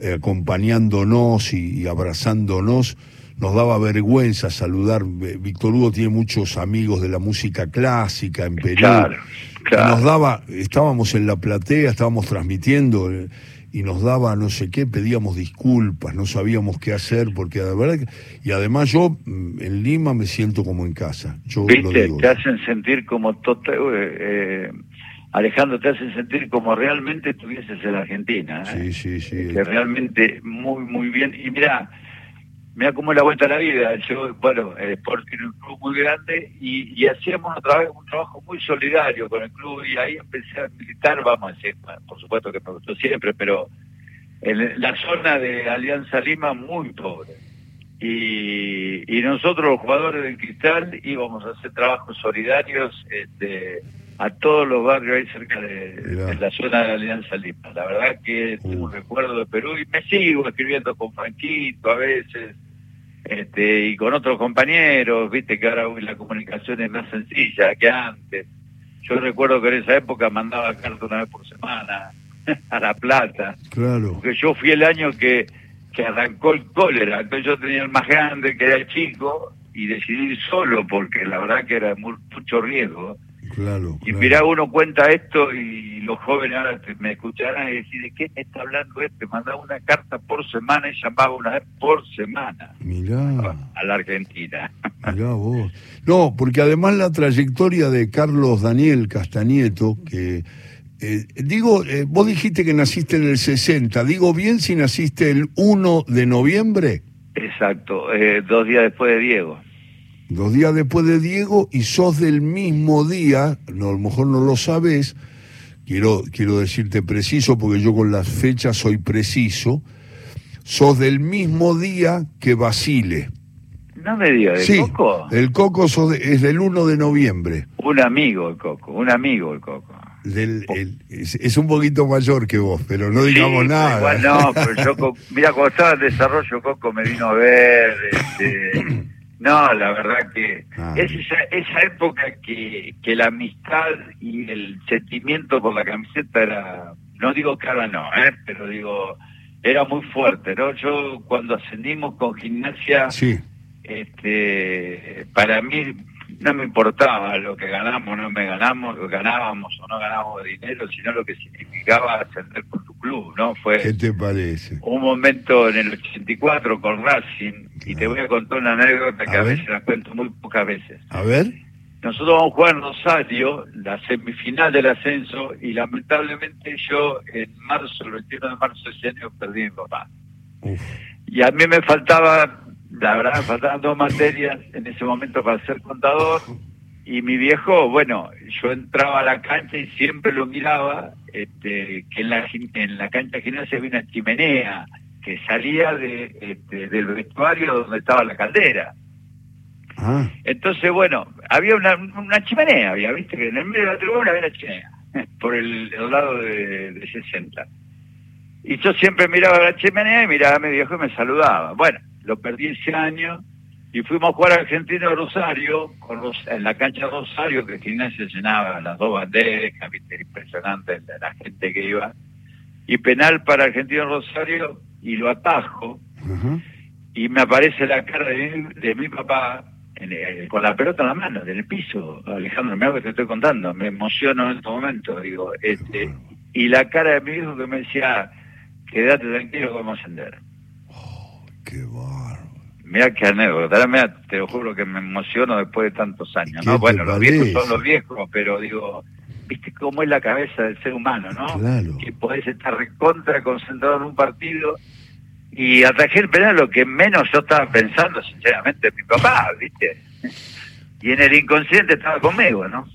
eh, 0.00 0.14
acompañándonos 0.14 1.52
y, 1.52 1.80
y 1.82 1.86
abrazándonos, 1.86 2.96
nos 3.38 3.54
daba 3.54 3.78
vergüenza 3.78 4.50
saludar. 4.50 5.02
Eh, 5.22 5.38
Víctor 5.40 5.74
Hugo 5.74 5.92
tiene 5.92 6.08
muchos 6.10 6.56
amigos 6.56 7.00
de 7.00 7.08
la 7.08 7.18
música 7.18 7.70
clásica 7.70 8.46
en 8.46 8.56
Perú. 8.56 8.76
Claro, 8.78 9.16
claro. 9.64 9.88
Nos 9.90 10.02
daba, 10.02 10.42
estábamos 10.48 11.14
en 11.14 11.26
la 11.26 11.36
platea, 11.36 11.90
estábamos 11.90 12.26
transmitiendo 12.26 13.12
eh, 13.12 13.28
y 13.70 13.82
nos 13.82 14.02
daba 14.02 14.34
no 14.34 14.48
sé 14.50 14.70
qué, 14.70 14.86
pedíamos 14.86 15.36
disculpas, 15.36 16.14
no 16.14 16.26
sabíamos 16.26 16.78
qué 16.78 16.92
hacer, 16.94 17.28
porque 17.34 17.60
la 17.60 17.74
verdad 17.74 17.98
que, 17.98 18.06
y 18.48 18.52
además 18.52 18.90
yo 18.90 19.16
mm, 19.24 19.62
en 19.62 19.82
Lima 19.82 20.14
me 20.14 20.26
siento 20.26 20.64
como 20.64 20.86
en 20.86 20.94
casa, 20.94 21.38
yo 21.44 21.60
lo 21.60 21.66
Viste, 21.66 22.04
digo. 22.04 22.16
te 22.16 22.28
hacen 22.28 22.58
sentir 22.64 23.04
como 23.04 23.36
total, 23.36 23.74
eh, 23.94 24.70
Alejandro, 25.32 25.78
te 25.78 25.90
hacen 25.90 26.14
sentir 26.14 26.48
como 26.48 26.74
realmente 26.74 27.30
estuvieses 27.30 27.82
en 27.84 27.92
la 27.92 28.00
Argentina. 28.00 28.62
¿eh? 28.62 28.92
Sí, 28.92 28.92
sí, 28.92 29.20
sí. 29.20 29.52
Que 29.52 29.62
realmente 29.62 30.40
muy, 30.42 30.84
muy 30.84 31.10
bien. 31.10 31.34
Y 31.34 31.50
mira, 31.50 31.90
mira 32.74 32.92
cómo 32.92 33.12
es 33.12 33.16
la 33.16 33.22
vuelta 33.22 33.44
a 33.44 33.48
la 33.48 33.58
vida. 33.58 33.94
Yo, 34.08 34.34
bueno, 34.34 34.74
el 34.78 34.92
Sporting 34.92 35.36
es 35.36 35.44
un 35.44 35.52
club 35.60 35.78
muy 35.80 35.98
grande 35.98 36.52
y, 36.60 37.02
y 37.02 37.06
hacíamos 37.08 37.56
otra 37.58 37.80
vez 37.80 37.90
un 37.94 38.06
trabajo 38.06 38.42
muy 38.46 38.58
solidario 38.60 39.28
con 39.28 39.42
el 39.42 39.50
club 39.52 39.84
y 39.84 39.98
ahí 39.98 40.16
empecé 40.16 40.60
a 40.60 40.68
militar, 40.68 41.22
vamos 41.22 41.52
a 41.52 41.54
decir, 41.54 41.74
por 42.06 42.18
supuesto 42.18 42.50
que 42.50 42.60
me 42.60 42.72
gustó 42.72 42.94
siempre, 42.94 43.34
pero 43.34 43.68
en 44.40 44.80
la 44.80 44.96
zona 44.96 45.38
de 45.38 45.68
Alianza 45.68 46.20
Lima 46.20 46.54
muy 46.54 46.92
pobre. 46.94 47.32
Y, 48.00 49.18
y 49.18 49.22
nosotros 49.22 49.66
los 49.66 49.80
jugadores 49.80 50.22
del 50.22 50.38
Cristal 50.38 51.00
íbamos 51.02 51.44
a 51.44 51.50
hacer 51.50 51.72
trabajos 51.72 52.16
solidarios 52.18 52.94
este, 53.10 53.82
a 54.18 54.30
todos 54.30 54.66
los 54.66 54.84
barrios 54.84 55.16
ahí 55.16 55.26
cerca 55.32 55.60
de, 55.60 56.36
la 56.40 56.50
zona 56.50 56.82
de 56.84 56.92
Alianza 56.92 57.36
Lima. 57.36 57.70
La 57.74 57.86
verdad 57.86 58.20
que 58.24 58.58
tengo 58.60 58.86
un 58.86 58.92
recuerdo 58.92 59.38
de 59.38 59.46
Perú 59.46 59.78
y 59.78 59.86
me 59.86 60.02
sigo 60.02 60.48
escribiendo 60.48 60.94
con 60.96 61.12
Franquito 61.12 61.90
a 61.90 61.94
veces 61.96 62.56
este, 63.24 63.86
y 63.86 63.96
con 63.96 64.14
otros 64.14 64.38
compañeros, 64.38 65.30
viste 65.30 65.58
que 65.58 65.68
ahora 65.68 65.88
hoy 65.88 66.00
la 66.02 66.16
comunicación 66.16 66.80
es 66.80 66.90
más 66.90 67.08
sencilla 67.10 67.74
que 67.74 67.88
antes. 67.90 68.46
Yo 69.02 69.16
recuerdo 69.16 69.60
que 69.62 69.68
en 69.68 69.74
esa 69.82 69.96
época 69.96 70.30
mandaba 70.30 70.74
carta 70.74 71.06
una 71.06 71.18
vez 71.22 71.28
por 71.30 71.46
semana 71.46 72.10
a 72.70 72.80
La 72.80 72.94
Plata, 72.94 73.54
Claro. 73.70 74.14
porque 74.14 74.34
yo 74.34 74.54
fui 74.54 74.70
el 74.70 74.82
año 74.82 75.10
que, 75.12 75.46
que 75.92 76.04
arrancó 76.04 76.54
el 76.54 76.64
cólera, 76.72 77.20
entonces 77.20 77.46
yo 77.46 77.58
tenía 77.58 77.82
el 77.82 77.88
más 77.90 78.06
grande 78.06 78.56
que 78.56 78.64
era 78.64 78.76
el 78.76 78.86
chico 78.88 79.52
y 79.74 79.86
decidí 79.86 80.32
ir 80.32 80.40
solo 80.50 80.86
porque 80.86 81.24
la 81.24 81.38
verdad 81.38 81.64
que 81.66 81.76
era 81.76 81.94
mu- 81.94 82.16
mucho 82.34 82.60
riesgo. 82.60 83.16
Claro. 83.58 83.98
Y 84.02 84.04
claro. 84.06 84.18
mirá, 84.18 84.44
uno 84.44 84.70
cuenta 84.70 85.10
esto 85.10 85.52
y 85.52 86.00
los 86.00 86.18
jóvenes 86.20 86.56
ahora 86.56 86.80
te- 86.80 86.94
me 86.96 87.12
escucharán 87.12 87.68
y 87.72 87.76
decir, 87.76 88.00
¿de 88.02 88.10
qué 88.12 88.30
me 88.34 88.42
está 88.42 88.60
hablando 88.62 89.00
este? 89.02 89.26
Mandaba 89.26 89.60
una 89.62 89.80
carta 89.80 90.18
por 90.18 90.48
semana 90.50 90.88
y 90.90 90.94
llamaba 91.02 91.34
una 91.36 91.50
vez 91.50 91.62
por 91.80 92.02
semana 92.14 92.74
Mirá. 92.80 93.56
a 93.74 93.84
la 93.84 93.94
Argentina. 93.94 94.70
Mirá 95.12 95.32
vos. 95.34 95.72
No, 96.06 96.34
porque 96.36 96.60
además 96.62 96.94
la 96.96 97.10
trayectoria 97.12 97.90
de 97.90 98.10
Carlos 98.10 98.62
Daniel 98.62 99.08
Castañeto, 99.08 99.96
que 100.08 100.44
eh, 101.00 101.24
digo, 101.36 101.84
eh, 101.84 102.04
vos 102.08 102.26
dijiste 102.26 102.64
que 102.64 102.74
naciste 102.74 103.16
en 103.16 103.24
el 103.28 103.38
60, 103.38 104.02
digo 104.04 104.32
bien 104.34 104.58
si 104.60 104.74
naciste 104.76 105.30
el 105.30 105.48
1 105.56 106.04
de 106.08 106.26
noviembre, 106.26 107.02
Exacto, 107.34 108.12
eh, 108.12 108.42
dos 108.42 108.66
días 108.66 108.82
después 108.82 109.12
de 109.14 109.20
Diego. 109.20 109.60
Dos 110.28 110.52
días 110.52 110.74
después 110.74 111.06
de 111.06 111.20
Diego, 111.20 111.68
y 111.72 111.82
sos 111.82 112.18
del 112.18 112.40
mismo 112.40 113.04
día, 113.04 113.58
no, 113.72 113.88
a 113.88 113.92
lo 113.92 113.98
mejor 113.98 114.26
no 114.26 114.40
lo 114.40 114.56
sabes, 114.56 115.16
quiero, 115.86 116.22
quiero 116.32 116.58
decirte 116.58 117.02
preciso, 117.02 117.56
porque 117.58 117.80
yo 117.80 117.94
con 117.94 118.12
las 118.12 118.28
fechas 118.28 118.76
soy 118.76 118.98
preciso, 118.98 119.82
sos 120.64 120.98
del 120.98 121.20
mismo 121.20 121.74
día 121.78 122.24
que 122.40 122.54
Basile. 122.54 123.30
No 124.04 124.16
me 124.16 124.30
digas, 124.30 124.58
¿de 124.60 124.64
sí, 124.64 124.78
Coco? 124.78 125.28
el 125.32 125.50
Coco 125.52 125.88
sos 125.88 126.10
de- 126.12 126.34
es 126.34 126.40
del 126.40 126.60
1 126.60 126.86
de 126.86 126.96
noviembre. 126.96 127.66
Un 127.78 128.00
amigo 128.00 128.48
el 128.48 128.56
Coco, 128.56 128.92
un 128.92 129.10
amigo 129.10 129.52
el 129.54 129.60
Coco. 129.60 129.92
Del, 130.24 130.66
el- 130.74 130.98
es, 131.08 131.34
es 131.36 131.56
un 131.56 131.66
poquito 131.66 132.06
mayor 132.06 132.46
que 132.46 132.58
vos, 132.58 132.80
pero 132.86 133.10
no 133.10 133.24
digamos 133.24 133.62
Sí, 133.62 133.68
nada. 133.68 133.96
Igual 133.98 134.22
no, 134.22 134.52
pero 134.54 134.74
yo, 134.96 135.12
mira, 135.34 135.52
cuando 135.52 135.68
estaba 135.70 135.92
en 135.94 136.00
desarrollo, 136.00 136.62
Coco 136.62 136.92
me 136.92 137.02
vino 137.04 137.26
a 137.26 137.32
ver. 137.34 137.90
Este, 138.12 139.04
no, 139.40 139.72
la 139.74 139.92
verdad 139.92 140.32
que 140.34 140.64
Ah. 140.76 140.94
es 140.96 141.10
esa, 141.12 141.36
esa 141.50 141.80
época 141.82 142.22
que, 142.42 142.94
que 143.02 143.14
la 143.16 143.26
amistad 143.26 143.90
y 144.20 144.50
el 144.50 144.80
sentimiento 144.88 145.60
por 145.62 145.74
la 145.74 145.84
camiseta 145.84 146.42
era, 146.42 146.92
no 147.14 147.32
digo 147.32 147.56
ahora 147.66 147.86
no, 147.86 148.04
¿eh? 148.14 148.32
pero 148.46 148.66
digo, 148.68 149.16
era 149.62 149.84
muy 149.84 150.02
fuerte, 150.06 150.54
¿no? 150.54 150.72
Yo 150.72 151.20
cuando 151.26 151.54
ascendimos 151.56 152.14
con 152.16 152.34
gimnasia, 152.34 153.10
Sí, 153.10 153.38
este, 153.84 155.26
para 155.34 155.60
mí 155.62 155.94
no 156.40 156.54
me 156.54 156.64
importaba 156.64 157.36
lo 157.38 157.56
que 157.56 157.66
ganamos, 157.68 158.16
no 158.16 158.30
me 158.30 158.44
ganamos, 158.46 158.96
ganábamos 159.08 159.76
o 159.80 159.88
no 159.88 159.98
ganábamos 159.98 160.44
dinero, 160.44 160.86
sino 160.88 161.12
lo 161.12 161.24
que 161.24 161.34
significaba 161.36 162.14
ascender 162.20 162.64
tu 162.84 162.87
club, 162.98 163.34
¿no? 163.36 163.54
Fue 163.56 163.78
¿qué 163.78 163.92
te 163.92 164.12
parece? 164.12 164.78
un 164.82 165.00
momento 165.00 165.68
en 165.68 165.76
el 165.76 165.92
84 165.92 166.80
con 166.80 167.02
Racing 167.04 167.68
y 167.86 167.94
te 167.94 168.06
voy 168.06 168.20
a 168.20 168.28
contar 168.28 168.58
una 168.58 168.72
anécdota 168.72 169.24
que 169.24 169.36
A 169.36 169.42
veces 169.42 169.68
la 169.68 169.80
cuento 169.80 170.14
muy 170.14 170.28
pocas 170.30 170.66
veces. 170.66 171.00
A 171.10 171.22
ver, 171.22 171.46
Nosotros 172.02 172.28
vamos 172.28 172.52
a 172.52 172.54
jugar 172.54 172.74
en 172.76 172.82
Rosario, 172.82 173.64
la 173.74 174.00
semifinal 174.06 174.72
del 174.72 174.86
ascenso, 174.86 175.52
y 175.60 175.72
lamentablemente 175.72 176.76
yo 176.88 177.20
en 177.32 177.52
marzo, 177.58 178.04
el 178.04 178.12
21 178.12 178.48
de 178.50 178.56
marzo 178.56 178.82
de 178.84 178.96
ese 178.96 179.08
año, 179.08 179.30
perdí 179.38 179.62
a 179.62 179.64
mi 179.64 179.70
papá. 179.70 180.08
Uf, 180.62 180.80
Y 181.26 181.42
a 181.42 181.50
mí 181.50 181.64
me 181.68 181.82
faltaba, 181.82 182.62
la 182.90 183.16
verdad, 183.16 183.36
me 183.36 183.42
faltaban 183.42 183.80
dos 183.80 183.96
materias 183.96 184.58
en 184.74 184.86
ese 184.86 185.04
momento 185.04 185.42
para 185.42 185.64
ser 185.66 185.80
contador. 185.82 186.40
Y 187.04 187.22
mi 187.22 187.36
viejo, 187.36 187.88
bueno, 187.88 188.30
yo 188.62 188.70
entraba 188.70 189.20
a 189.20 189.22
la 189.24 189.40
cancha 189.40 189.76
y 189.76 189.86
siempre 189.96 190.30
lo 190.30 190.44
miraba, 190.46 191.14
este, 191.32 192.04
que 192.10 192.20
en 192.20 192.30
la, 192.30 192.46
en 192.52 192.98
la 192.98 193.08
cancha 193.08 193.36
de 193.38 193.42
gimnasia 193.42 193.78
había 193.78 193.90
una 193.90 194.06
chimenea 194.06 194.86
que 195.22 195.38
salía 195.46 195.94
de, 195.94 196.34
este, 196.40 196.88
del 196.88 197.06
vestuario 197.06 197.74
donde 197.74 197.98
estaba 197.98 198.24
la 198.24 198.36
caldera. 198.36 198.92
ah, 199.98 200.28
Entonces, 200.44 200.90
bueno, 200.90 201.26
había 201.50 201.76
una, 201.76 201.96
una 201.96 202.42
chimenea, 202.44 202.92
había, 202.92 203.12
viste, 203.12 203.36
que 203.36 203.48
en 203.48 203.56
el 203.56 203.64
medio 203.64 203.86
de 203.86 203.92
la 203.92 203.98
tribuna 203.98 204.30
había 204.30 204.46
una 204.46 204.52
chimenea, 204.56 204.90
por 205.40 205.54
el, 205.54 205.92
el 205.92 206.10
lado 206.10 206.38
de, 206.38 206.92
de 206.92 207.06
60. 207.10 207.66
Y 208.64 208.76
yo 208.78 208.92
siempre 208.94 209.28
miraba 209.28 209.58
la 209.58 209.76
chimenea 209.76 210.24
y 210.24 210.28
miraba 210.28 210.56
a 210.56 210.60
mi 210.60 210.70
viejo 210.70 210.94
y 210.94 210.98
me 210.98 211.14
saludaba. 211.14 211.72
Bueno, 211.74 211.98
lo 212.22 212.38
perdí 212.40 212.66
ese 212.68 212.94
año 212.94 213.40
y 213.92 214.02
fuimos 214.02 214.30
a 214.30 214.32
jugar 214.34 214.52
a 214.52 214.54
Argentino 214.62 215.14
Rosario, 215.14 215.92
con 215.98 216.20
Ros- 216.20 216.46
en 216.48 216.62
la 216.62 216.74
cancha 216.74 217.06
de 217.06 217.10
Rosario, 217.10 217.64
que 217.66 217.74
el 217.74 217.80
gimnasio 217.80 218.26
llenaba 218.26 218.80
las 218.80 218.98
dos 218.98 219.12
banderas, 219.14 219.72
impresionante 220.20 221.00
la, 221.06 221.18
la 221.18 221.34
gente 221.34 221.72
que 221.72 221.84
iba. 221.88 222.12
Y 222.86 222.98
penal 222.98 223.42
para 223.44 223.64
Argentino 223.64 224.04
Rosario 224.06 224.80
y 225.02 225.16
lo 225.16 225.30
atajo 225.30 226.00
y 227.14 227.28
me 227.28 227.40
aparece 227.42 227.86
la 227.86 228.04
cara 228.04 228.28
de 228.28 228.36
mi, 228.56 228.74
de 228.74 228.94
mi 228.94 229.08
papá 229.08 229.64
en 229.96 230.12
el- 230.12 230.48
con 230.48 230.62
la 230.62 230.76
pelota 230.76 231.02
en 231.02 231.08
la 231.08 231.14
mano, 231.14 231.42
en 231.42 231.48
el 231.58 231.66
piso. 231.66 232.22
Alejandro, 232.26 232.76
mira 232.76 232.88
lo 232.88 232.94
que 232.94 233.00
te 233.02 233.08
estoy 233.10 233.26
contando, 233.26 233.72
me 233.74 233.86
emociono 233.88 234.50
en 234.50 234.56
este 234.58 234.68
momento. 234.68 235.18
Digo, 235.20 235.52
este, 235.62 236.14
y 236.52 236.68
la 236.68 236.88
cara 236.90 237.14
de 237.14 237.20
mi 237.20 237.32
hijo 237.38 237.56
que 237.56 237.66
me 237.66 237.78
decía, 237.78 238.30
quédate 238.90 239.24
tranquilo 239.26 239.74
vamos 239.74 239.98
a 239.98 240.02
ascender. 240.02 240.38
Qué 241.64 241.82
bárbaro. 241.84 242.07
Mira 242.88 243.12
qué 243.12 243.26
anécdota, 243.26 243.86
mirá, 243.86 244.14
te 244.28 244.38
lo 244.38 244.46
juro 244.46 244.74
que 244.74 244.84
me 244.84 244.98
emociono 244.98 245.58
después 245.58 245.92
de 245.92 245.96
tantos 245.96 246.34
años. 246.36 246.60
¿Qué 246.64 246.70
¿no? 246.70 246.78
Bueno, 246.78 247.04
los 247.04 247.18
viejos 247.18 247.50
son 247.52 247.68
los 247.68 247.82
viejos, 247.82 248.28
pero 248.32 248.58
digo, 248.58 249.04
viste 249.46 249.72
cómo 249.72 250.02
es 250.02 250.08
la 250.08 250.20
cabeza 250.20 250.62
del 250.62 250.82
ser 250.82 250.94
humano, 250.94 251.28
¿no? 251.32 251.58
Claro. 251.58 251.98
que 251.98 252.12
podés 252.12 252.46
estar 252.46 252.76
recontra 252.76 253.42
concentrado 253.42 253.96
en 253.96 254.02
un 254.04 254.14
partido 254.14 254.76
y 255.52 255.82
atajé 255.82 256.20
el 256.20 256.30
penal 256.30 256.56
lo 256.56 256.70
que 256.70 256.84
menos 256.84 257.28
yo 257.32 257.40
estaba 257.40 257.68
pensando 257.70 258.22
sinceramente 258.22 258.92
mi 258.94 259.02
papá 259.04 259.48
viste 259.58 260.00
y 261.00 261.10
en 261.10 261.22
el 261.22 261.34
inconsciente 261.34 261.94
estaba 261.94 262.20
conmigo 262.20 262.68
no 262.68 262.86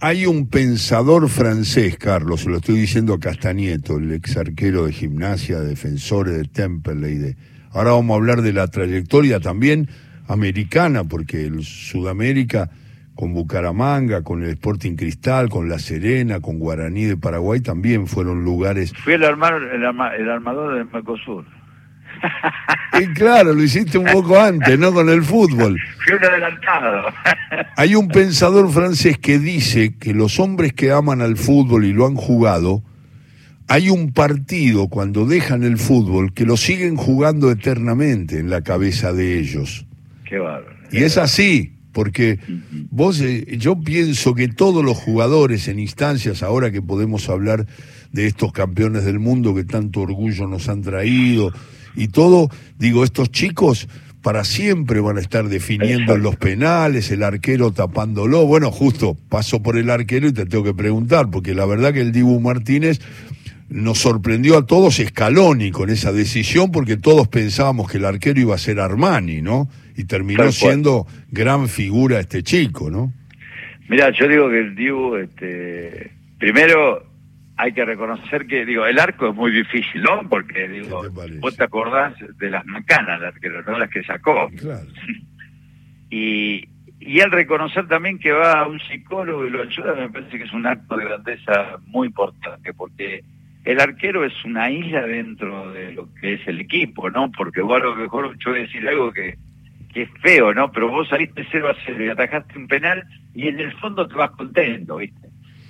Hay 0.00 0.26
un 0.26 0.48
pensador 0.48 1.28
francés, 1.28 1.96
Carlos, 1.96 2.46
lo 2.46 2.58
estoy 2.58 2.80
diciendo 2.80 3.14
a 3.14 3.20
Castanieto, 3.20 3.96
el 3.96 4.12
ex 4.12 4.36
arquero 4.36 4.86
de 4.86 4.92
gimnasia, 4.92 5.58
defensor 5.58 6.28
de 6.28 6.44
Temperley. 6.44 7.16
De... 7.16 7.36
Ahora 7.72 7.92
vamos 7.92 8.14
a 8.14 8.16
hablar 8.16 8.42
de 8.42 8.52
la 8.52 8.66
trayectoria 8.68 9.40
también 9.40 9.88
americana, 10.26 11.04
porque 11.04 11.44
el 11.46 11.62
Sudamérica, 11.64 12.70
con 13.14 13.32
Bucaramanga, 13.34 14.22
con 14.22 14.42
el 14.42 14.50
Sporting 14.50 14.94
Cristal, 14.96 15.48
con 15.48 15.68
La 15.68 15.78
Serena, 15.78 16.40
con 16.40 16.58
Guaraní 16.58 17.04
de 17.04 17.16
Paraguay, 17.16 17.60
también 17.60 18.06
fueron 18.06 18.44
lugares. 18.44 18.92
fui 19.04 19.14
el, 19.14 19.24
armar, 19.24 19.54
el, 19.54 19.84
arma- 19.84 20.14
el 20.16 20.30
armador 20.30 20.74
del 20.76 20.86
Mercosur 20.92 21.44
Y 23.00 23.06
claro, 23.14 23.54
lo 23.54 23.62
hiciste 23.62 23.96
un 23.98 24.06
poco 24.06 24.38
antes, 24.40 24.78
¿no? 24.78 24.92
Con 24.92 25.08
el 25.08 25.22
fútbol. 25.22 25.76
fui 26.04 26.16
un 26.16 26.24
adelantado 26.24 27.08
Hay 27.76 27.94
un 27.94 28.08
pensador 28.08 28.70
francés 28.72 29.18
que 29.18 29.38
dice 29.38 29.96
que 29.98 30.14
los 30.14 30.38
hombres 30.40 30.72
que 30.72 30.90
aman 30.92 31.20
al 31.22 31.36
fútbol 31.36 31.84
y 31.84 31.92
lo 31.92 32.06
han 32.06 32.16
jugado, 32.16 32.82
hay 33.68 33.90
un 33.90 34.12
partido 34.12 34.88
cuando 34.88 35.26
dejan 35.26 35.62
el 35.62 35.76
fútbol 35.76 36.32
que 36.32 36.46
lo 36.46 36.56
siguen 36.56 36.96
jugando 36.96 37.50
eternamente 37.50 38.38
en 38.38 38.48
la 38.48 38.62
cabeza 38.62 39.12
de 39.12 39.38
ellos. 39.38 39.86
qué 40.24 40.38
bárbaro 40.38 40.74
Y 40.90 41.02
es 41.02 41.18
así, 41.18 41.74
porque 41.92 42.38
vos, 42.90 43.20
eh, 43.20 43.58
yo 43.58 43.78
pienso 43.80 44.34
que 44.34 44.48
todos 44.48 44.82
los 44.82 44.96
jugadores 44.96 45.68
en 45.68 45.78
instancias, 45.78 46.42
ahora 46.42 46.70
que 46.70 46.80
podemos 46.80 47.28
hablar 47.28 47.66
de 48.10 48.26
estos 48.26 48.52
campeones 48.52 49.04
del 49.04 49.18
mundo 49.18 49.54
que 49.54 49.64
tanto 49.64 50.00
orgullo 50.00 50.46
nos 50.46 50.70
han 50.70 50.80
traído 50.80 51.52
y 51.94 52.08
todo, 52.08 52.48
digo, 52.78 53.04
estos 53.04 53.30
chicos 53.30 53.86
para 54.22 54.44
siempre 54.44 55.00
van 55.00 55.16
a 55.16 55.20
estar 55.20 55.48
definiendo 55.48 56.14
en 56.14 56.22
los 56.22 56.36
penales, 56.36 57.10
el 57.10 57.22
arquero 57.22 57.72
tapándolo. 57.72 58.46
Bueno, 58.46 58.70
justo 58.70 59.16
paso 59.28 59.62
por 59.62 59.76
el 59.76 59.90
arquero 59.90 60.26
y 60.26 60.32
te 60.32 60.44
tengo 60.44 60.64
que 60.64 60.74
preguntar, 60.74 61.30
porque 61.30 61.54
la 61.54 61.66
verdad 61.66 61.92
que 61.92 62.00
el 62.00 62.12
Dibu 62.12 62.40
Martínez 62.40 63.00
nos 63.68 63.98
sorprendió 63.98 64.56
a 64.58 64.66
todos 64.66 64.96
Scaloni 64.96 65.70
con 65.70 65.90
esa 65.90 66.12
decisión 66.12 66.70
porque 66.72 66.96
todos 66.96 67.28
pensábamos 67.28 67.90
que 67.90 67.98
el 67.98 68.04
arquero 68.04 68.40
iba 68.40 68.54
a 68.54 68.58
ser 68.58 68.80
Armani, 68.80 69.42
¿no? 69.42 69.68
Y 69.96 70.04
terminó 70.04 70.38
Tal 70.38 70.46
cual. 70.46 70.52
siendo 70.52 71.06
gran 71.30 71.68
figura 71.68 72.20
este 72.20 72.42
chico, 72.42 72.90
¿no? 72.90 73.12
Mira, 73.88 74.10
yo 74.10 74.28
digo 74.28 74.48
que 74.48 74.58
el 74.58 74.74
Dibu, 74.74 75.16
este, 75.16 76.12
primero 76.38 77.06
hay 77.56 77.72
que 77.72 77.84
reconocer 77.84 78.46
que, 78.46 78.64
digo, 78.64 78.86
el 78.86 78.98
arco 78.98 79.30
es 79.30 79.34
muy 79.34 79.50
difícil, 79.50 80.02
¿no? 80.02 80.28
Porque, 80.28 80.68
digo, 80.68 81.02
vos 81.40 81.56
te 81.56 81.64
acordás 81.64 82.14
de 82.38 82.50
las 82.50 82.64
macanas, 82.66 83.20
las 83.20 83.34
que, 83.38 83.48
no 83.48 83.78
las 83.78 83.90
que 83.90 84.02
sacó. 84.04 84.48
Claro. 84.56 84.86
Y, 86.10 86.66
y 87.00 87.20
el 87.20 87.30
reconocer 87.30 87.86
también 87.86 88.18
que 88.18 88.32
va 88.32 88.62
a 88.62 88.66
un 88.66 88.80
psicólogo 88.80 89.46
y 89.46 89.50
lo 89.50 89.60
ayuda, 89.60 89.94
me 89.94 90.08
parece 90.08 90.38
que 90.38 90.44
es 90.44 90.52
un 90.54 90.66
acto 90.66 90.96
de 90.96 91.04
grandeza 91.04 91.78
muy 91.84 92.06
importante, 92.06 92.72
porque 92.72 93.22
el 93.70 93.80
arquero 93.80 94.24
es 94.24 94.32
una 94.46 94.70
isla 94.70 95.02
dentro 95.02 95.70
de 95.72 95.92
lo 95.92 96.08
que 96.14 96.34
es 96.34 96.48
el 96.48 96.58
equipo, 96.60 97.10
¿no? 97.10 97.30
Porque 97.32 97.60
vos 97.60 97.76
a 97.80 97.84
lo 97.84 97.94
mejor 97.96 98.34
yo 98.38 98.50
voy 98.50 98.60
a 98.60 98.62
decir 98.62 98.88
algo 98.88 99.12
que, 99.12 99.36
que 99.92 100.02
es 100.02 100.10
feo, 100.22 100.54
¿no? 100.54 100.72
Pero 100.72 100.88
vos 100.88 101.06
saliste 101.08 101.46
0 101.52 101.68
a 101.68 101.76
0 101.84 102.02
y 102.04 102.08
atajaste 102.08 102.58
un 102.58 102.66
penal 102.66 103.04
y 103.34 103.48
en 103.48 103.60
el 103.60 103.72
fondo 103.74 104.08
te 104.08 104.14
vas 104.14 104.30
contento, 104.30 104.96
¿viste? 104.96 105.28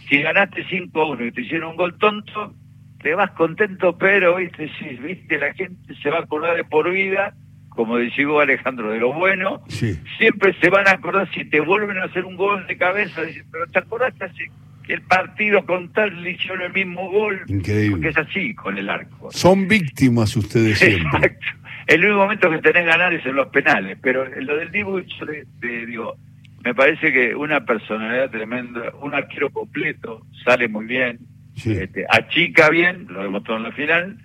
Si 0.08 0.22
ganaste 0.22 0.64
5 0.70 1.00
a 1.02 1.06
1 1.10 1.24
y 1.26 1.32
te 1.32 1.40
hicieron 1.42 1.70
un 1.70 1.76
gol 1.76 1.98
tonto, 1.98 2.54
te 3.02 3.14
vas 3.16 3.32
contento, 3.32 3.98
pero, 3.98 4.36
¿viste? 4.36 4.70
Sí, 4.78 4.96
¿viste? 5.02 5.36
La 5.38 5.52
gente 5.54 5.92
se 6.00 6.08
va 6.10 6.18
a 6.18 6.22
acordar 6.22 6.56
de 6.56 6.62
por 6.64 6.88
vida, 6.92 7.34
como 7.70 7.96
decía 7.96 8.26
Alejandro, 8.40 8.92
de 8.92 9.00
lo 9.00 9.12
bueno, 9.12 9.60
Sí. 9.66 9.98
siempre 10.18 10.54
se 10.60 10.70
van 10.70 10.86
a 10.86 10.92
acordar 10.92 11.28
si 11.32 11.44
te 11.46 11.58
vuelven 11.58 11.98
a 11.98 12.04
hacer 12.04 12.24
un 12.24 12.36
gol 12.36 12.64
de 12.68 12.76
cabeza, 12.76 13.22
pero 13.50 13.66
te 13.66 13.78
acordaste 13.80 14.24
así 14.24 14.44
el 14.88 15.02
partido 15.02 15.64
con 15.66 15.92
tal 15.92 16.22
le 16.22 16.32
hicieron 16.32 16.62
el 16.62 16.72
mismo 16.72 17.10
gol, 17.10 17.40
Increíble. 17.46 17.90
porque 17.90 18.08
es 18.08 18.16
así 18.18 18.54
con 18.54 18.76
el 18.78 18.88
arco. 18.88 19.30
Son 19.30 19.68
víctimas 19.68 20.36
ustedes 20.36 20.78
siempre. 20.78 21.06
Exacto. 21.18 21.46
El 21.86 22.04
único 22.04 22.18
momento 22.18 22.50
que 22.50 22.58
tenés 22.58 22.84
ganar 22.86 23.14
es 23.14 23.24
en 23.24 23.34
los 23.36 23.48
penales, 23.48 23.96
pero 24.02 24.26
lo 24.26 24.56
del 24.56 24.70
Dibu, 24.70 25.00
yo 25.00 25.24
le 25.24 25.44
digo, 25.86 26.16
me 26.64 26.74
parece 26.74 27.12
que 27.12 27.34
una 27.34 27.64
personalidad 27.64 28.30
tremenda, 28.30 28.92
un 29.00 29.14
arquero 29.14 29.48
completo, 29.50 30.22
sale 30.44 30.68
muy 30.68 30.84
bien, 30.86 31.18
Sí. 31.54 31.72
este, 31.72 32.04
achica 32.08 32.68
bien, 32.70 33.06
lo 33.08 33.22
demostró 33.22 33.56
en 33.56 33.62
la 33.64 33.72
final, 33.72 34.18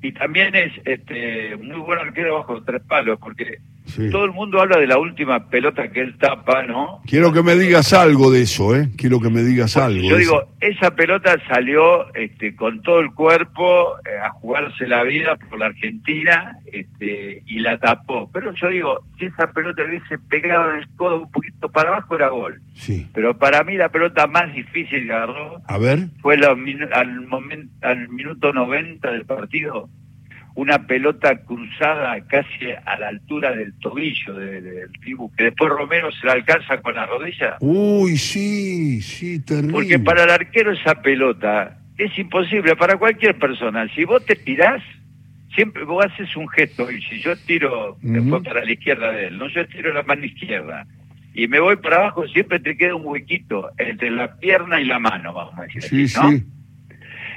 y 0.00 0.12
también 0.12 0.54
es 0.54 0.72
este 0.84 1.56
muy 1.56 1.80
buen 1.80 1.98
arquero 1.98 2.36
bajo 2.36 2.62
tres 2.62 2.80
palos, 2.88 3.18
porque 3.20 3.58
Sí. 3.88 4.10
Todo 4.10 4.24
el 4.26 4.32
mundo 4.32 4.60
habla 4.60 4.78
de 4.78 4.86
la 4.86 4.98
última 4.98 5.48
pelota 5.48 5.90
que 5.90 6.00
él 6.00 6.16
tapa, 6.18 6.62
¿no? 6.62 7.00
Quiero 7.06 7.32
que 7.32 7.42
me 7.42 7.54
digas 7.54 7.92
algo 7.92 8.30
de 8.30 8.42
eso, 8.42 8.76
¿eh? 8.76 8.90
Quiero 8.96 9.20
que 9.20 9.30
me 9.30 9.42
digas 9.42 9.76
algo. 9.76 10.08
Yo 10.08 10.16
digo, 10.16 10.42
eso. 10.60 10.76
esa 10.78 10.94
pelota 10.94 11.36
salió 11.48 12.12
este, 12.14 12.54
con 12.54 12.82
todo 12.82 13.00
el 13.00 13.12
cuerpo 13.12 13.96
eh, 13.98 14.18
a 14.22 14.30
jugarse 14.30 14.86
la 14.86 15.02
vida 15.04 15.36
por 15.36 15.58
la 15.58 15.66
Argentina 15.66 16.58
este, 16.72 17.42
y 17.46 17.60
la 17.60 17.78
tapó. 17.78 18.30
Pero 18.32 18.52
yo 18.54 18.68
digo, 18.68 19.00
si 19.18 19.26
esa 19.26 19.50
pelota 19.52 19.82
hubiese 19.84 20.18
pegado 20.28 20.72
el 20.74 20.88
codo 20.96 21.22
un 21.22 21.30
poquito 21.30 21.68
para 21.68 21.90
abajo, 21.90 22.14
era 22.14 22.28
gol. 22.28 22.60
Sí. 22.74 23.06
Pero 23.14 23.38
para 23.38 23.64
mí 23.64 23.76
la 23.76 23.88
pelota 23.88 24.26
más 24.26 24.52
difícil 24.54 25.06
que 25.06 25.12
agarró 25.12 25.62
A 25.66 25.78
ver. 25.78 26.08
fue 26.20 26.36
la 26.36 26.48
al, 26.92 27.26
momento, 27.26 27.72
al 27.82 28.08
minuto 28.08 28.52
90 28.52 29.10
del 29.10 29.24
partido, 29.24 29.88
una 30.58 30.88
pelota 30.88 31.36
cruzada 31.44 32.20
casi 32.26 32.66
a 32.84 32.98
la 32.98 33.08
altura 33.08 33.54
del 33.54 33.72
tobillo 33.78 34.34
de- 34.34 34.60
de- 34.60 34.70
del 34.72 34.90
Dibu, 35.04 35.32
que 35.36 35.44
después 35.44 35.70
Romero 35.70 36.10
se 36.10 36.26
la 36.26 36.32
alcanza 36.32 36.78
con 36.78 36.96
la 36.96 37.06
rodilla. 37.06 37.56
Uy, 37.60 38.16
sí, 38.16 39.00
sí, 39.00 39.38
terrible. 39.38 39.72
Porque 39.72 39.98
para 40.00 40.24
el 40.24 40.30
arquero 40.30 40.72
esa 40.72 41.00
pelota 41.00 41.78
es 41.96 42.16
imposible, 42.18 42.74
para 42.74 42.96
cualquier 42.96 43.38
persona. 43.38 43.86
Si 43.94 44.02
vos 44.04 44.24
te 44.26 44.34
tirás, 44.34 44.82
siempre 45.54 45.84
vos 45.84 46.04
haces 46.04 46.34
un 46.36 46.48
gesto, 46.48 46.90
y 46.90 47.02
si 47.02 47.20
yo 47.20 47.36
tiro 47.46 47.96
después 48.02 48.42
para 48.42 48.64
la 48.64 48.72
izquierda 48.72 49.12
de 49.12 49.28
él, 49.28 49.38
no 49.38 49.48
yo 49.48 49.64
tiro 49.68 49.92
la 49.92 50.02
mano 50.02 50.24
izquierda, 50.24 50.86
y 51.34 51.46
me 51.46 51.60
voy 51.60 51.76
para 51.76 51.98
abajo, 51.98 52.26
siempre 52.26 52.58
te 52.58 52.76
queda 52.76 52.96
un 52.96 53.06
huequito 53.06 53.70
entre 53.78 54.10
la 54.10 54.34
pierna 54.40 54.80
y 54.80 54.86
la 54.86 54.98
mano, 54.98 55.32
vamos 55.32 55.56
a 55.56 55.62
decir. 55.62 55.82
Sí, 55.82 56.02
así, 56.04 56.16
¿no? 56.20 56.30
sí. 56.32 56.44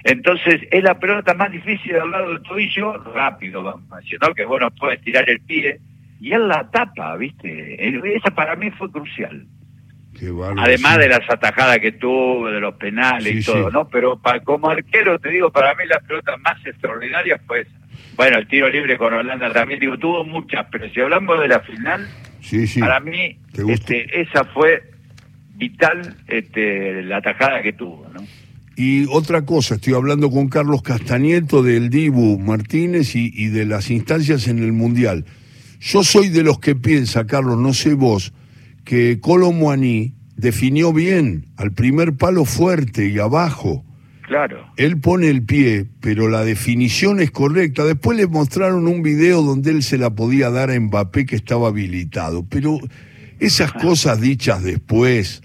Entonces 0.03 0.61
es 0.71 0.83
la 0.83 0.99
pelota 0.99 1.33
más 1.33 1.51
difícil 1.51 1.95
al 1.95 2.09
lado 2.11 2.29
del 2.33 2.41
tobillo, 2.43 2.93
rápido, 3.13 3.61
vamos 3.63 3.91
a 3.91 3.97
decir, 3.97 4.17
¿no? 4.21 4.33
Que 4.33 4.45
vos 4.45 4.59
no 4.59 4.71
puedes 4.71 5.01
tirar 5.01 5.29
el 5.29 5.39
pie, 5.41 5.79
y 6.19 6.31
él 6.33 6.47
la 6.47 6.69
tapa, 6.71 7.15
¿viste? 7.17 7.77
Esa 8.15 8.31
para 8.31 8.55
mí 8.55 8.71
fue 8.71 8.91
crucial. 8.91 9.45
Qué 10.19 10.29
Además 10.57 10.95
sí. 10.95 10.99
de 11.01 11.07
las 11.07 11.29
atajadas 11.29 11.79
que 11.79 11.93
tuvo, 11.93 12.49
de 12.49 12.59
los 12.59 12.75
penales 12.75 13.31
Sí, 13.31 13.39
y 13.39 13.43
todo, 13.43 13.67
sí. 13.69 13.73
¿no? 13.73 13.87
Pero 13.87 14.19
pa- 14.19 14.39
como 14.41 14.69
arquero, 14.69 15.17
te 15.19 15.29
digo, 15.29 15.51
para 15.51 15.73
mí 15.75 15.83
la 15.87 15.99
pelota 15.99 16.35
más 16.37 16.63
extraordinaria 16.65 17.39
fue 17.47 17.61
esa. 17.61 17.71
Bueno, 18.17 18.37
el 18.37 18.47
tiro 18.47 18.69
libre 18.69 18.97
con 18.97 19.13
Holanda 19.13 19.51
también, 19.53 19.79
digo, 19.79 19.97
tuvo 19.97 20.23
muchas, 20.25 20.67
pero 20.71 20.89
si 20.89 20.99
hablamos 20.99 21.39
de 21.39 21.47
la 21.47 21.59
final, 21.61 22.07
para 22.79 22.99
mí 22.99 23.37
este, 23.69 24.21
esa 24.21 24.43
fue 24.45 24.83
vital 25.55 26.15
este, 26.27 27.03
la 27.03 27.17
atajada 27.17 27.61
que 27.61 27.73
tuvo, 27.73 28.07
¿no? 28.13 28.21
Y 28.83 29.05
otra 29.11 29.45
cosa, 29.45 29.75
estoy 29.75 29.93
hablando 29.93 30.31
con 30.31 30.49
Carlos 30.49 30.81
Castañeto 30.81 31.61
del 31.61 31.91
Dibu 31.91 32.39
Martínez 32.39 33.15
y, 33.15 33.31
y 33.31 33.49
de 33.49 33.67
las 33.67 33.91
instancias 33.91 34.47
en 34.47 34.57
el 34.57 34.71
Mundial. 34.71 35.25
Yo 35.79 36.03
soy 36.03 36.29
de 36.29 36.41
los 36.41 36.57
que 36.57 36.73
piensa, 36.73 37.27
Carlos, 37.27 37.59
no 37.59 37.75
sé 37.75 37.93
vos, 37.93 38.33
que 38.83 39.19
Colomuani 39.19 40.15
definió 40.35 40.93
bien 40.93 41.45
al 41.57 41.73
primer 41.73 42.15
palo 42.17 42.43
fuerte 42.43 43.07
y 43.07 43.19
abajo. 43.19 43.85
Claro. 44.23 44.65
Él 44.77 44.99
pone 44.99 45.29
el 45.29 45.43
pie, 45.43 45.85
pero 45.99 46.27
la 46.27 46.43
definición 46.43 47.19
es 47.19 47.29
correcta. 47.29 47.85
Después 47.85 48.17
le 48.17 48.25
mostraron 48.25 48.87
un 48.87 49.03
video 49.03 49.43
donde 49.43 49.69
él 49.69 49.83
se 49.83 49.99
la 49.99 50.15
podía 50.15 50.49
dar 50.49 50.71
a 50.71 50.79
Mbappé 50.79 51.27
que 51.27 51.35
estaba 51.35 51.67
habilitado. 51.67 52.47
Pero 52.49 52.79
esas 53.37 53.73
cosas 53.73 54.19
dichas 54.19 54.63
después, 54.63 55.43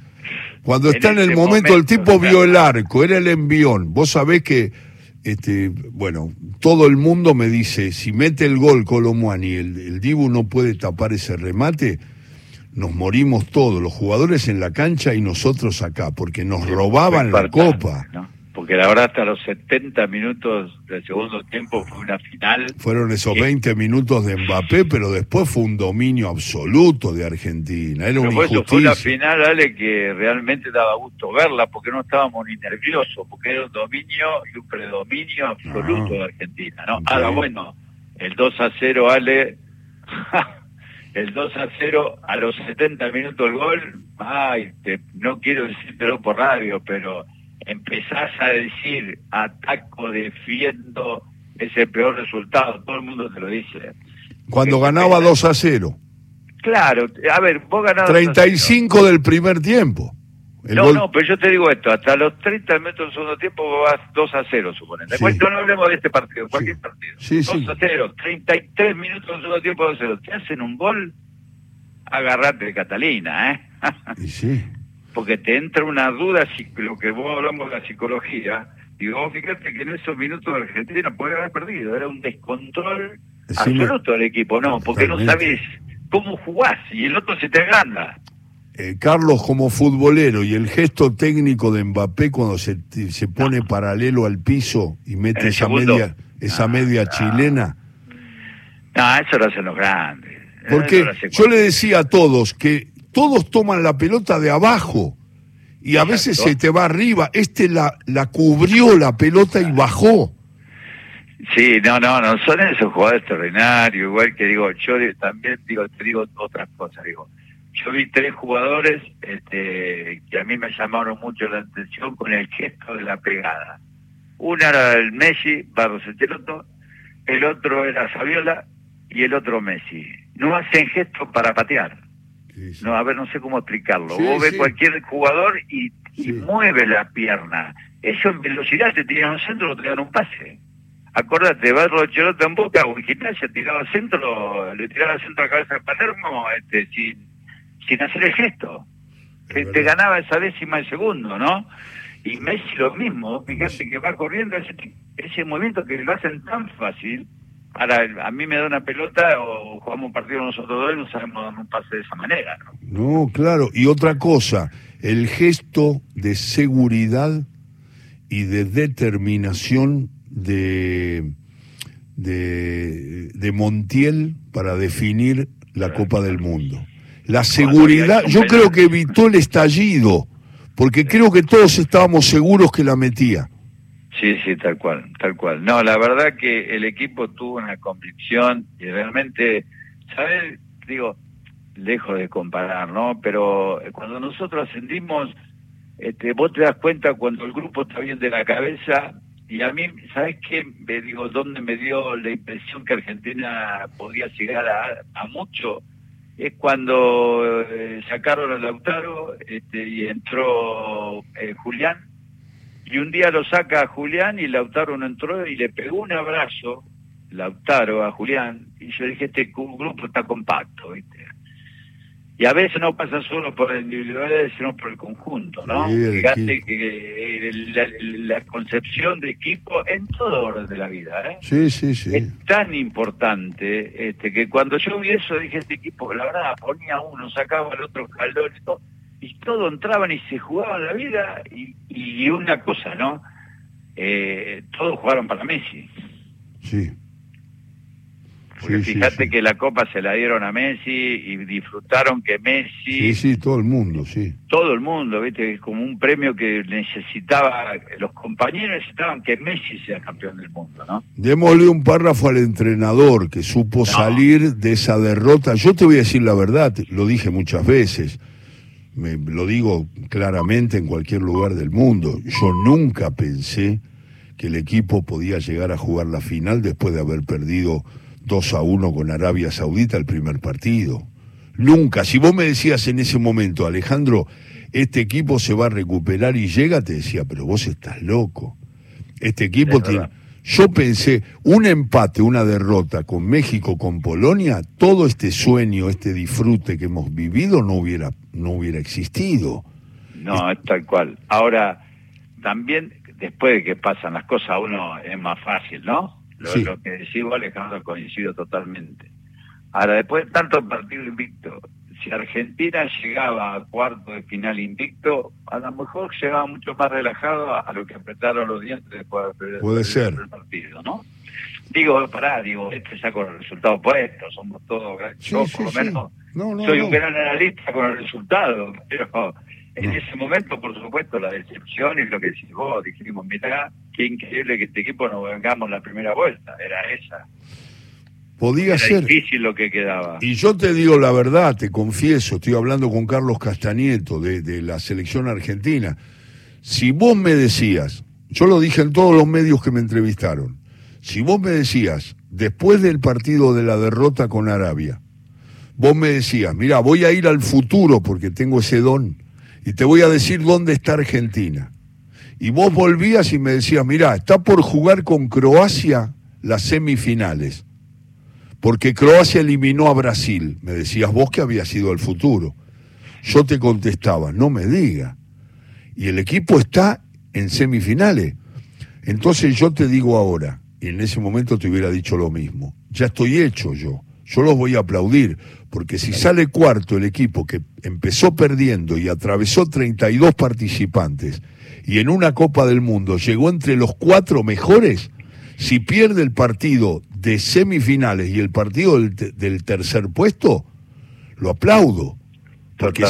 cuando 0.67 0.91
En 0.91 0.97
está 0.97 1.13
en 1.13 1.21
el 1.21 1.35
momento, 1.35 1.77
el 1.77 1.87
tipo 1.87 2.19
vio 2.19 2.43
el 2.43 2.57
arco, 2.57 3.05
era 3.05 3.19
el 3.19 3.29
envión. 3.29 3.95
Vos 3.95 4.11
sabés 4.11 4.43
que, 4.43 4.73
este, 5.23 5.69
bueno, 5.69 6.33
todo 6.59 6.87
el 6.87 6.97
mundo 6.97 7.35
me 7.35 7.49
dice, 7.49 7.93
si 7.93 8.13
mete 8.13 8.47
el 8.47 8.59
gol 8.59 8.85
Colomwani, 8.85 9.53
el, 9.53 9.79
el 9.79 10.01
Dibu 10.01 10.29
no 10.29 10.49
puede 10.49 10.75
tapar 10.75 11.13
ese 11.13 11.37
remate, 11.37 12.01
nos 12.75 12.93
morimos 12.93 13.47
todos, 13.47 13.81
los 13.81 13.93
jugadores 13.93 14.49
en 14.49 14.59
la 14.59 14.73
cancha 14.73 15.15
y 15.15 15.21
nosotros 15.21 15.83
acá, 15.83 16.11
porque 16.11 16.45
nos 16.45 16.69
robaban 16.69 17.31
la 17.31 17.49
copa. 17.49 18.09
¿no? 18.13 18.36
Porque 18.57 18.75
la 18.75 18.89
verdad 18.89 19.05
hasta 19.05 19.25
los 19.27 19.39
70 19.45 20.07
minutos 20.07 20.73
del 20.87 21.05
segundo 21.07 21.43
tiempo 21.45 21.85
fue 21.85 21.99
una 21.99 22.19
final 22.19 22.67
Fueron 22.79 23.13
esos 23.13 23.35
Sí. 23.35 23.41
20 23.41 23.75
minutos 23.77 24.25
de 24.27 24.35
Mbappé, 24.37 24.87
pero 24.87 25.13
después 25.13 25.49
fue 25.49 25.63
un 25.63 25.77
dominio 25.77 26.31
absoluto 26.31 27.13
de 27.13 27.27
Argentina. 27.27 28.07
Era 28.09 28.19
una 28.21 28.31
eso 28.31 28.37
fue 28.65 28.79
una 28.79 28.91
injusticia. 28.93 28.95
final, 29.13 29.45
Ale, 29.45 29.75
que 29.75 30.13
realmente 30.15 30.71
daba 30.73 30.95
gusto 30.97 31.31
verla, 31.33 31.67
porque 31.67 31.91
no 31.91 32.01
estábamos 32.01 32.47
ni 32.47 32.57
nerviosos, 32.57 33.27
porque 33.29 33.51
era 33.51 33.67
un 33.67 33.73
dominio 33.73 34.27
y 34.55 34.59
un 34.59 34.67
predominio 34.67 35.47
absoluto 35.49 36.15
Ah. 36.15 36.17
de 36.19 36.25
Argentina, 36.25 36.85
¿no? 36.87 36.97
Ok. 36.97 37.03
Ahora, 37.13 37.29
bueno, 37.29 37.75
el 38.19 38.35
2 38.35 38.55
a 38.61 38.71
0, 38.81 39.11
Ale, 39.11 39.59
el 41.15 41.33
2 41.35 41.57
a 41.57 41.69
0 41.79 42.17
a 42.27 42.37
los 42.37 42.55
70 42.67 43.11
minutos 43.11 43.47
el 43.49 43.55
gol, 43.55 44.03
ay, 44.19 44.73
te- 44.83 45.01
no 45.15 45.41
quiero 45.41 45.67
decírtelo 45.67 46.21
por 46.21 46.37
radio, 46.37 46.81
pero 46.85 47.25
empezás 47.67 48.31
a 48.41 48.47
decir, 48.49 49.19
ataco, 49.31 50.11
defiendo, 50.11 51.23
es 51.59 51.77
el 51.77 51.91
peor 51.91 52.17
resultado, 52.17 52.83
todo 52.85 52.97
el 52.97 53.03
mundo 53.03 53.31
te 53.33 53.41
lo 53.41 53.49
dice. 53.49 53.93
Cuando 54.51 54.79
Qué 54.79 54.85
ganaba 54.85 55.17
pena. 55.19 55.29
2 55.31 55.45
a 55.45 55.55
0. 55.55 55.97
Claro, 56.63 57.07
a 57.33 57.41
ver, 57.41 57.59
vos 57.69 57.85
ganabas 57.85 58.09
2 58.09 58.17
a 58.17 58.21
0. 58.21 58.33
35 58.35 59.05
del 59.05 59.21
primer 59.23 59.61
tiempo. 59.61 60.13
El 60.65 60.75
no, 60.75 60.85
gol- 60.87 60.95
no, 60.95 61.11
pero 61.13 61.27
yo 61.29 61.39
te 61.39 61.49
digo 61.51 61.71
esto, 61.71 61.93
hasta 61.93 62.17
los 62.17 62.37
30 62.41 62.79
metros 62.81 63.07
del 63.09 63.15
segundo 63.15 63.37
tiempo 63.37 63.63
vos 63.63 63.89
vas 63.91 64.01
2 64.15 64.35
a 64.35 64.43
0, 64.51 64.75
suponete. 64.75 65.11
Después 65.13 65.35
Sí. 65.35 65.41
no 65.41 65.59
hablemos 65.59 65.89
de 65.89 65.95
este 65.95 66.11
partido, 66.11 66.49
cualquier 66.49 66.75
Sí. 66.77 66.83
partido. 66.83 67.15
Sí, 67.21 67.37
2 67.37 67.47
sí. 67.47 67.67
a 67.71 67.77
0, 67.79 68.15
33 68.21 68.97
minutos 68.97 69.29
del 69.29 69.37
segundo 69.43 69.63
tiempo 69.63 69.85
2 69.85 69.95
a 69.95 69.99
0. 70.01 70.19
Te 70.25 70.33
hacen 70.33 70.61
un 70.61 70.77
gol, 70.77 71.15
agarrate 72.07 72.65
de 72.67 72.75
Catalina, 72.75 73.53
¿eh? 73.53 73.61
Y 74.19 74.29
sí. 74.29 74.65
Porque 75.17 75.39
te 75.39 75.57
entra 75.57 75.83
una 75.83 76.11
duda, 76.11 76.47
si 76.59 76.67
lo 76.77 76.95
que 76.99 77.11
vos 77.11 77.35
hablamos 77.39 77.71
de 77.71 77.79
la 77.81 77.87
psicología, 77.87 78.69
y 79.01 79.09
vos 79.09 79.33
fíjate 79.33 79.73
que 79.73 79.81
en 79.81 79.95
esos 79.95 80.15
minutos 80.15 80.55
Argentina 80.55 81.11
podía 81.17 81.37
haber 81.39 81.53
perdido, 81.53 81.97
era 81.97 82.07
un 82.07 82.21
descontrol 82.21 83.19
Decime- 83.49 83.81
absoluto 83.81 84.13
del 84.13 84.23
equipo, 84.25 84.61
no, 84.61 84.79
porque 84.81 85.09
no 85.09 85.19
sabes 85.25 85.59
cómo 86.11 86.37
jugás 86.45 86.79
y 86.93 87.07
el 87.07 87.17
otro 87.17 87.35
se 87.41 87.49
te 87.49 87.63
agranda. 87.63 88.19
Eh, 88.75 88.97
Carlos 89.01 89.43
como 89.43 89.71
futbolero 89.71 90.45
y 90.45 90.53
el 90.55 90.69
gesto 90.69 91.11
técnico 91.17 91.73
de 91.73 91.83
Mbappé 91.83 92.31
cuando 92.31 92.59
se, 92.59 92.77
se 93.11 93.27
pone 93.27 93.63
paralelo 93.63 94.27
al 94.27 94.39
piso 94.39 94.99
y 95.07 95.17
mete 95.17 95.49
esa 95.49 95.65
segundo. 95.65 95.95
media, 95.95 96.15
esa 96.43 96.69
media 96.69 97.07
chilena. 97.07 97.75
No, 98.95 99.17
eso 99.17 99.39
lo 99.39 99.47
hacen 99.47 99.65
los 99.65 99.77
grandes. 99.77 100.31
Porque 100.69 101.07
yo 101.31 101.47
le 101.47 101.57
decía 101.57 102.01
a 102.01 102.05
todos 102.05 102.53
que 102.53 102.89
todos 103.17 103.51
toman 103.51 103.83
la 103.83 103.97
pelota 103.97 104.39
de 104.39 104.51
abajo 104.51 105.17
y 105.81 105.97
a 105.97 106.05
veces 106.05 106.37
se 106.37 106.55
te 106.55 106.69
va 106.69 106.85
arriba. 106.85 107.31
Este 107.33 107.67
la, 107.67 107.97
la 108.05 108.27
cubrió 108.27 108.95
la 108.95 109.17
pelota 109.17 109.59
y 109.59 109.73
bajó. 109.73 110.35
Sí, 111.55 111.81
no, 111.83 111.99
no, 111.99 112.21
no, 112.21 112.37
son 112.45 112.61
esos 112.61 112.93
jugadores 112.93 113.21
extraordinarios, 113.21 114.11
igual 114.11 114.37
que 114.37 114.45
digo, 114.45 114.71
yo 114.73 114.97
también 115.19 115.59
digo, 115.67 115.89
te 115.89 116.05
digo 116.05 116.27
otras 116.35 116.69
cosas, 116.77 117.05
digo, 117.05 117.27
yo 117.73 117.91
vi 117.91 118.05
tres 118.11 118.35
jugadores 118.35 119.03
este, 119.23 120.21
que 120.31 120.39
a 120.39 120.45
mí 120.45 120.59
me 120.59 120.71
llamaron 120.77 121.19
mucho 121.19 121.49
la 121.49 121.61
atención 121.61 122.17
con 122.17 122.35
el 122.35 122.47
gesto 122.49 122.97
de 122.97 123.03
la 123.03 123.17
pegada. 123.17 123.81
Uno 124.37 124.63
era 124.63 124.93
el 124.93 125.13
Messi, 125.13 125.63
Barros 125.71 126.03
Echeloto, 126.07 126.67
el 127.25 127.45
otro 127.45 127.87
era 127.87 128.13
Saviola 128.13 128.67
y 129.09 129.23
el 129.23 129.33
otro 129.33 129.63
Messi. 129.63 130.07
No 130.35 130.55
hacen 130.55 130.87
gestos 130.89 131.31
para 131.33 131.55
patear. 131.55 132.06
No, 132.83 132.97
a 132.97 133.03
ver, 133.03 133.17
no 133.17 133.27
sé 133.31 133.41
cómo 133.41 133.59
explicarlo. 133.59 134.19
Vos 134.19 134.43
ves 134.43 134.57
cualquier 134.57 135.01
jugador 135.03 135.61
y, 135.69 135.93
mueve 136.33 136.87
la 136.87 137.09
pierna. 137.11 137.75
Eso 138.01 138.31
en 138.31 138.41
velocidad 138.41 138.95
te 138.95 139.05
tiran 139.05 139.33
un 139.33 139.41
centro 139.41 139.77
te 139.77 139.89
dan 139.89 139.99
un 139.99 140.11
pase. 140.11 140.59
Acordate, 141.13 141.73
Barro 141.73 142.07
Cheloto 142.07 142.47
en 142.47 142.55
Boca 142.55 142.83
o 142.85 142.97
en 142.97 143.05
Gimnasia 143.05 143.49
tiraba 143.49 143.91
centro, 143.91 144.75
le 144.75 144.89
tiraba 144.89 145.19
centro 145.19 145.45
a 145.45 145.47
la 145.47 145.51
cabeza 145.51 145.75
de 145.75 145.81
Palermo 145.81 146.47
este, 146.59 146.87
sin, 146.89 147.29
sin 147.87 148.03
hacer 148.03 148.25
el 148.25 148.35
gesto. 148.35 148.87
Que 149.49 149.67
te 149.67 149.83
ganaba 149.83 150.19
esa 150.19 150.41
décima 150.41 150.79
de 150.79 150.89
segundo, 150.89 151.39
¿no? 151.39 151.69
Y 152.25 152.39
Messi 152.39 152.75
lo 152.77 152.95
mismo, 152.95 153.45
fíjate 153.45 153.89
que 153.89 153.99
va 153.99 154.17
corriendo 154.17 154.57
ese, 154.57 154.75
ese 155.17 155.45
movimiento 155.45 155.85
que 155.85 155.99
lo 155.99 156.13
hacen 156.13 156.43
tan 156.45 156.69
fácil. 156.71 157.27
Ahora, 157.79 158.27
a 158.27 158.31
mí 158.31 158.47
me 158.47 158.57
da 158.57 158.67
una 158.67 158.81
pelota 158.81 159.39
o 159.39 159.81
jugamos 159.81 160.07
un 160.07 160.13
partido 160.13 160.41
nosotros 160.41 160.69
dos 160.69 160.93
y 160.95 160.97
no 160.97 161.11
sabemos 161.11 161.43
dar 161.45 161.59
un 161.59 161.67
pase 161.67 161.97
de 161.97 162.03
esa 162.03 162.15
manera, 162.17 162.57
¿no? 162.59 163.25
No, 163.27 163.33
claro. 163.33 163.69
Y 163.75 163.87
otra 163.87 164.19
cosa, 164.19 164.71
el 165.01 165.29
gesto 165.29 166.01
de 166.15 166.35
seguridad 166.35 167.43
y 168.29 168.45
de 168.45 168.65
determinación 168.65 170.11
de, 170.31 171.33
de, 172.17 173.29
de 173.35 173.53
Montiel 173.53 174.37
para 174.53 174.77
definir 174.77 175.49
la 175.75 175.93
Copa 175.93 176.21
del 176.21 176.39
Mundo. 176.39 176.85
La 177.25 177.45
seguridad, 177.45 178.25
yo 178.27 178.47
creo 178.47 178.71
que 178.71 178.85
evitó 178.85 179.27
el 179.27 179.35
estallido, 179.35 180.29
porque 180.75 181.07
creo 181.07 181.31
que 181.31 181.43
todos 181.43 181.79
estábamos 181.79 182.27
seguros 182.27 182.71
que 182.73 182.85
la 182.85 182.97
metía. 182.97 183.51
Sí, 184.21 184.37
sí, 184.45 184.57
tal 184.57 184.79
cual, 184.79 185.13
tal 185.19 185.37
cual. 185.37 185.65
No, 185.65 185.83
la 185.83 185.99
verdad 185.99 186.37
que 186.37 186.75
el 186.75 186.85
equipo 186.85 187.29
tuvo 187.29 187.57
una 187.57 187.77
convicción 187.77 188.67
y 188.79 188.87
realmente, 188.87 189.67
¿sabes? 190.15 190.59
digo, 190.87 191.17
lejos 191.75 192.19
de 192.19 192.29
comparar, 192.29 192.89
¿no? 192.89 193.21
Pero 193.23 193.81
cuando 193.93 194.21
nosotros 194.21 194.69
ascendimos, 194.69 195.29
este, 195.99 196.33
vos 196.33 196.53
te 196.53 196.63
das 196.63 196.77
cuenta 196.77 197.15
cuando 197.15 197.45
el 197.45 197.53
grupo 197.53 197.83
está 197.83 198.01
bien 198.01 198.19
de 198.19 198.31
la 198.31 198.45
cabeza, 198.45 199.15
y 199.49 199.63
a 199.63 199.73
mí, 199.73 199.87
¿sabes 200.13 200.39
qué? 200.49 200.65
Me 200.65 201.01
digo, 201.01 201.29
¿dónde 201.29 201.61
me 201.61 201.77
dio 201.77 202.17
la 202.17 202.31
impresión 202.31 202.85
que 202.85 202.95
Argentina 202.95 203.87
podía 203.97 204.27
llegar 204.29 204.67
a, 205.15 205.27
mucho? 205.29 205.83
Es 206.37 206.55
cuando 206.55 207.63
eh, 207.63 208.03
sacaron 208.09 208.53
a 208.53 208.59
Lautaro 208.59 209.35
este, 209.47 209.89
y 209.89 210.07
entró 210.07 211.21
eh, 211.41 211.55
Julián. 211.63 212.09
Y 212.87 212.99
un 212.99 213.11
día 213.11 213.31
lo 213.31 213.45
saca 213.45 213.83
a 213.83 213.87
Julián 213.87 214.39
y 214.39 214.47
Lautaro 214.47 214.97
no 214.97 215.07
entró 215.07 215.47
y 215.47 215.57
le 215.57 215.69
pegó 215.69 216.03
un 216.03 216.13
abrazo, 216.13 216.85
Lautaro, 217.31 218.05
a 218.05 218.13
Julián. 218.13 218.69
Y 218.81 218.91
yo 218.93 219.07
dije, 219.07 219.27
este 219.27 219.53
grupo 219.55 220.07
está 220.07 220.23
compacto, 220.23 220.93
¿viste? 220.93 221.27
y 222.39 222.45
a 222.45 222.53
veces 222.53 222.81
no 222.81 222.95
pasa 222.95 223.23
solo 223.23 223.55
por 223.55 223.73
la 223.73 223.81
individualidad, 223.81 224.51
sino 224.59 224.77
por 224.77 224.91
el 224.91 224.97
conjunto, 224.99 225.67
¿no? 225.67 225.89
Fíjate 225.89 226.61
que 226.61 227.49
eh, 227.49 227.53
la, 228.27 228.43
concepción 228.43 229.21
de 229.21 229.31
equipo 229.31 229.87
en 229.89 230.07
todo 230.09 230.45
orden 230.45 230.67
de 230.67 230.77
la 230.77 230.89
vida, 230.89 231.31
¿eh? 231.31 231.39
Sí, 231.41 231.71
sí, 231.71 231.95
sí. 231.95 232.15
Es 232.15 232.39
tan 232.45 232.75
importante 232.75 234.11
este, 234.11 234.33
que 234.33 234.51
cuando 234.51 234.77
yo 234.77 235.01
vi 235.01 235.11
eso 235.11 235.39
dije, 235.39 235.59
este 235.59 235.75
equipo, 235.75 236.13
la 236.13 236.27
verdad, 236.27 236.55
ponía 236.61 237.01
uno, 237.01 237.31
sacaba 237.31 237.73
al 237.73 237.85
otro 237.85 238.05
escalón 238.05 238.53
y 238.55 238.65
todo, 238.65 238.81
y 239.21 239.39
todo 239.39 239.69
entraban 239.69 240.13
y 240.13 240.21
se 240.31 240.39
jugaban 240.39 240.87
la 240.87 240.93
vida, 240.93 241.43
y, 241.51 241.75
y 241.89 242.31
una 242.31 242.61
cosa, 242.63 242.95
¿no? 242.95 243.23
Eh, 243.97 244.63
todos 244.77 244.99
jugaron 244.99 245.27
para 245.27 245.45
Messi. 245.45 245.89
Sí. 246.61 246.91
Porque 248.61 248.79
fíjate 248.79 249.29
que 249.29 249.43
la 249.43 249.55
copa 249.55 249.87
se 249.93 250.01
la 250.01 250.15
dieron 250.15 250.43
a 250.43 250.51
Messi 250.51 250.91
y 250.91 251.37
disfrutaron 251.45 252.23
que 252.23 252.39
Messi... 252.39 253.13
Sí, 253.13 253.15
sí, 253.15 253.37
todo 253.37 253.59
el 253.59 253.65
mundo, 253.65 254.05
sí. 254.07 254.35
Todo 254.49 254.73
el 254.73 254.81
mundo, 254.81 255.21
¿viste? 255.21 255.53
Es 255.53 255.61
como 255.61 255.83
un 255.83 255.99
premio 255.99 256.35
que 256.35 256.63
necesitaba, 256.67 257.75
los 257.99 258.13
compañeros 258.13 258.79
necesitaban 258.79 259.23
que 259.23 259.37
Messi 259.37 259.79
sea 259.85 260.01
campeón 260.01 260.39
del 260.39 260.49
mundo, 260.51 260.85
¿no? 260.89 261.05
Démosle 261.17 261.69
un 261.69 261.85
párrafo 261.85 262.29
al 262.31 262.39
entrenador 262.39 263.29
que 263.29 263.43
supo 263.43 263.85
salir 263.85 264.57
de 264.57 264.73
esa 264.73 264.99
derrota. 264.99 265.55
Yo 265.55 265.75
te 265.75 265.85
voy 265.85 265.97
a 265.97 265.99
decir 265.99 266.23
la 266.23 266.35
verdad, 266.35 266.75
lo 266.89 267.07
dije 267.07 267.29
muchas 267.31 267.67
veces, 267.67 268.19
me, 268.97 269.17
lo 269.17 269.47
digo 269.47 269.87
claramente 270.09 270.79
en 270.79 270.87
cualquier 270.87 271.23
lugar 271.23 271.55
del 271.55 271.71
mundo. 271.71 272.19
Yo 272.25 272.53
nunca 272.53 273.11
pensé 273.13 273.81
que 274.37 274.49
el 274.49 274.57
equipo 274.57 275.03
podía 275.03 275.39
llegar 275.39 275.71
a 275.71 275.79
jugar 275.79 276.07
la 276.07 276.21
final 276.21 276.63
después 276.63 276.95
de 276.95 277.01
haber 277.01 277.23
perdido 277.23 277.85
2 278.25 278.55
a 278.55 278.63
1 278.63 278.93
con 278.93 279.11
Arabia 279.11 279.51
Saudita 279.51 279.97
el 279.97 280.07
primer 280.07 280.41
partido. 280.41 281.07
Nunca, 281.57 282.05
si 282.05 282.19
vos 282.19 282.35
me 282.35 282.45
decías 282.45 282.89
en 282.89 282.99
ese 282.99 283.19
momento, 283.19 283.67
Alejandro, 283.67 284.27
este 284.73 285.01
equipo 285.01 285.39
se 285.39 285.55
va 285.55 285.67
a 285.67 285.71
recuperar 285.71 286.37
y 286.37 286.49
llega, 286.49 286.83
te 286.83 286.95
decía, 286.95 287.25
pero 287.25 287.47
vos 287.47 287.67
estás 287.67 288.03
loco. 288.03 288.57
Este 289.21 289.45
equipo 289.45 289.81
tiene... 289.81 290.09
Yo 290.49 290.69
pensé, 290.69 291.25
un 291.43 291.67
empate, 291.67 292.23
una 292.23 292.45
derrota 292.45 293.03
con 293.03 293.27
México, 293.27 293.77
con 293.77 294.01
Polonia, 294.01 294.63
todo 294.79 295.05
este 295.07 295.33
sueño, 295.33 295.89
este 295.89 296.13
disfrute 296.13 296.79
que 296.79 296.85
hemos 296.85 297.13
vivido 297.13 297.63
no 297.63 297.73
hubiera, 297.73 298.13
no 298.37 298.51
hubiera 298.51 298.79
existido. 298.79 299.65
No, 300.15 300.51
es 300.51 300.63
tal 300.63 300.85
cual. 300.87 301.19
Ahora, 301.29 301.85
también 302.43 302.93
después 303.17 303.55
de 303.55 303.65
que 303.65 303.77
pasan 303.77 304.15
las 304.15 304.25
cosas, 304.25 304.59
uno 304.63 304.99
es 304.99 305.19
más 305.19 305.39
fácil, 305.41 305.85
¿no? 305.85 306.23
Lo, 306.39 306.81
que 306.83 306.91
decís 306.91 307.25
Alejandro, 307.33 307.83
coincido 307.83 308.35
totalmente. 308.35 309.11
Ahora, 309.73 309.95
después 309.95 310.27
de 310.27 310.33
tanto 310.33 310.67
partido 310.69 311.05
invicto, 311.05 311.61
si 312.03 312.11
Argentina 312.11 312.87
llegaba 313.03 313.55
a 313.55 313.65
cuarto 313.65 314.13
de 314.13 314.23
final 314.23 314.61
invicto, 314.61 315.33
a 315.47 315.59
lo 315.59 315.73
mejor 315.73 316.11
llegaba 316.21 316.47
mucho 316.47 316.75
más 316.75 316.91
relajado 316.91 317.55
a, 317.55 317.73
lo 317.73 317.87
que 317.87 317.95
apretaron 317.95 318.49
los 318.49 318.61
dientes 318.61 318.91
después 318.91 319.37
de 319.39 319.59
Puede 319.59 319.85
ser. 319.85 320.15
el 320.15 320.29
partido, 320.29 320.83
¿no? 320.83 321.05
Digo, 321.71 322.07
pará, 322.09 322.43
digo, 322.43 322.71
este 322.71 322.99
ya 322.99 323.11
con 323.11 323.27
el 323.29 323.39
resultado 323.39 323.81
puesto, 323.81 324.31
somos 324.31 324.65
todos, 324.67 325.01
yo 325.19 325.45
por 325.57 325.65
lo 325.65 325.73
menos 325.73 326.13
soy 326.37 326.81
un 326.81 326.91
gran 326.91 327.15
analista 327.15 327.73
con 327.73 327.87
el 327.87 327.99
resultado, 327.99 328.73
pero 328.89 329.35
en 329.75 329.93
ese 329.93 330.17
momento, 330.17 330.61
por 330.61 330.75
supuesto, 330.75 331.19
la 331.19 331.31
decepción 331.31 331.99
y 331.99 332.05
lo 332.05 332.21
que 332.21 332.27
decís 332.27 332.51
vos, 332.53 332.83
dijimos, 332.85 333.25
mira, 333.27 333.71
qué 333.95 334.07
increíble 334.07 334.59
que 334.59 334.65
este 334.65 334.81
equipo 334.81 335.09
nos 335.09 335.25
vengamos 335.25 335.71
la 335.71 335.81
primera 335.81 336.15
vuelta, 336.15 336.55
era 336.65 336.81
esa. 336.93 337.27
Podía 338.39 338.75
era 338.75 338.79
ser. 338.79 339.05
difícil 339.05 339.43
lo 339.43 339.55
que 339.55 339.71
quedaba. 339.71 340.19
Y 340.21 340.35
yo 340.35 340.57
te 340.57 340.75
digo 340.75 340.99
la 340.99 341.13
verdad, 341.13 341.57
te 341.57 341.71
confieso, 341.71 342.37
estoy 342.37 342.55
hablando 342.55 342.91
con 342.91 343.07
Carlos 343.07 343.39
Castañeto 343.39 344.21
de, 344.21 344.43
de 344.43 344.61
la 344.61 344.79
selección 344.79 345.29
argentina. 345.29 345.97
Si 346.61 346.91
vos 346.91 347.17
me 347.17 347.35
decías, 347.35 348.05
yo 348.29 348.47
lo 348.47 348.61
dije 348.61 348.83
en 348.83 348.93
todos 348.93 349.15
los 349.15 349.27
medios 349.27 349.63
que 349.63 349.71
me 349.71 349.81
entrevistaron, 349.81 350.59
si 351.01 351.23
vos 351.23 351.41
me 351.41 351.51
decías, 351.51 352.17
después 352.29 352.83
del 352.83 352.99
partido 353.01 353.55
de 353.55 353.63
la 353.63 353.77
derrota 353.77 354.29
con 354.29 354.49
Arabia, 354.49 355.01
vos 355.77 355.95
me 355.95 356.09
decías, 356.09 356.55
mira, 356.55 356.79
voy 356.81 357.05
a 357.05 357.13
ir 357.13 357.27
al 357.27 357.41
futuro 357.41 358.03
porque 358.03 358.31
tengo 358.31 358.61
ese 358.61 358.81
don 358.81 359.23
y 359.65 359.73
te 359.75 359.85
voy 359.85 360.03
a 360.03 360.09
decir 360.09 360.43
dónde 360.43 360.73
está 360.73 360.95
Argentina. 360.95 361.73
Y 362.39 362.51
vos 362.51 362.73
volvías 362.73 363.33
y 363.33 363.39
me 363.39 363.53
decías, 363.53 363.85
mirá, 363.85 364.15
está 364.15 364.43
por 364.43 364.63
jugar 364.63 365.05
con 365.05 365.29
Croacia 365.29 366.15
las 366.43 366.63
semifinales, 366.63 367.65
porque 368.61 368.95
Croacia 368.95 369.41
eliminó 369.41 369.89
a 369.89 369.95
Brasil. 369.95 370.59
Me 370.63 370.73
decías 370.73 371.13
vos 371.13 371.31
que 371.31 371.41
había 371.41 371.65
sido 371.65 371.93
el 371.93 371.99
futuro. 371.99 372.55
Yo 373.23 373.45
te 373.45 373.59
contestaba, 373.59 374.33
no 374.33 374.51
me 374.51 374.67
diga. 374.67 375.17
Y 375.97 376.09
el 376.09 376.19
equipo 376.19 376.59
está 376.59 377.03
en 377.33 377.51
semifinales. 377.51 378.35
Entonces 379.03 379.57
yo 379.57 379.73
te 379.73 379.89
digo 379.89 380.17
ahora, 380.17 380.61
y 380.81 380.89
en 380.89 381.01
ese 381.01 381.21
momento 381.21 381.59
te 381.59 381.69
hubiera 381.69 381.91
dicho 381.91 382.17
lo 382.17 382.31
mismo, 382.31 382.75
ya 382.91 383.07
estoy 383.07 383.39
hecho 383.39 383.73
yo. 383.73 384.03
Yo 384.27 384.43
los 384.43 384.57
voy 384.57 384.75
a 384.75 384.81
aplaudir, 384.81 385.39
porque 385.71 385.99
si 385.99 386.13
sale 386.13 386.49
cuarto 386.49 386.97
el 386.97 387.05
equipo 387.05 387.47
que 387.47 387.61
empezó 387.83 388.35
perdiendo 388.35 388.99
y 388.99 389.09
atravesó 389.09 389.67
32 389.67 390.35
participantes 390.35 391.41
y 391.85 392.01
en 392.01 392.09
una 392.09 392.35
Copa 392.35 392.67
del 392.67 392.81
Mundo 392.81 393.17
llegó 393.17 393.49
entre 393.49 393.77
los 393.77 393.95
cuatro 393.95 394.43
mejores, 394.43 395.11
si 395.57 395.79
pierde 395.79 396.23
el 396.23 396.33
partido 396.33 397.01
de 397.17 397.39
semifinales 397.39 398.29
y 398.29 398.41
el 398.41 398.51
partido 398.51 399.01
del, 399.01 399.65
tercer 399.65 400.09
puesto, 400.09 400.65
lo 401.37 401.51
aplaudo. 401.51 402.19
Porque 402.77 403.05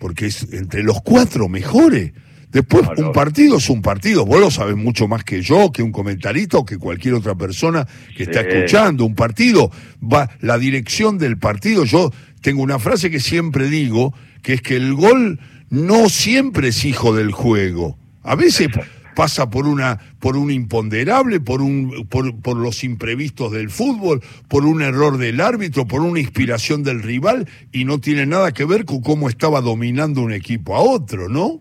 porque 0.00 0.26
es 0.26 0.50
entre 0.52 0.82
los 0.82 1.02
cuatro 1.02 1.48
mejores. 1.48 2.12
Después, 2.50 2.88
un 2.96 3.12
partido 3.12 3.58
es 3.58 3.70
un 3.70 3.80
partido. 3.80 4.26
Vos 4.26 4.40
lo 4.40 4.50
sabes 4.50 4.76
mucho 4.76 5.06
más 5.06 5.22
que 5.22 5.40
yo, 5.40 5.70
que 5.70 5.82
un 5.82 5.92
comentarista 5.92 6.58
o 6.58 6.64
que 6.64 6.78
cualquier 6.78 7.14
otra 7.14 7.36
persona 7.36 7.86
que 8.16 8.24
está 8.24 8.40
escuchando. 8.40 9.04
Un 9.04 9.14
partido 9.14 9.70
va, 10.02 10.30
la 10.40 10.58
dirección 10.58 11.16
del 11.16 11.38
partido. 11.38 11.84
Yo 11.84 12.12
tengo 12.40 12.62
una 12.62 12.80
frase 12.80 13.10
que 13.10 13.20
siempre 13.20 13.68
digo, 13.68 14.14
que 14.42 14.54
es 14.54 14.62
que 14.62 14.76
el 14.76 14.94
gol 14.94 15.38
no 15.68 16.08
siempre 16.08 16.68
es 16.68 16.84
hijo 16.84 17.14
del 17.14 17.30
juego. 17.30 17.96
A 18.24 18.34
veces 18.34 18.68
pasa 19.14 19.50
por 19.50 19.66
una 19.66 19.98
por 20.18 20.36
un 20.36 20.50
imponderable, 20.50 21.40
por 21.40 21.62
un 21.62 22.06
por, 22.08 22.40
por 22.40 22.56
los 22.56 22.82
imprevistos 22.82 23.52
del 23.52 23.70
fútbol, 23.70 24.22
por 24.48 24.64
un 24.64 24.82
error 24.82 25.18
del 25.18 25.40
árbitro, 25.40 25.86
por 25.86 26.00
una 26.00 26.18
inspiración 26.18 26.82
del 26.82 27.02
rival 27.02 27.48
y 27.70 27.84
no 27.84 28.00
tiene 28.00 28.26
nada 28.26 28.52
que 28.52 28.64
ver 28.64 28.84
con 28.84 29.02
cómo 29.02 29.28
estaba 29.28 29.60
dominando 29.60 30.20
un 30.20 30.32
equipo 30.32 30.74
a 30.74 30.80
otro, 30.80 31.28
¿no? 31.28 31.60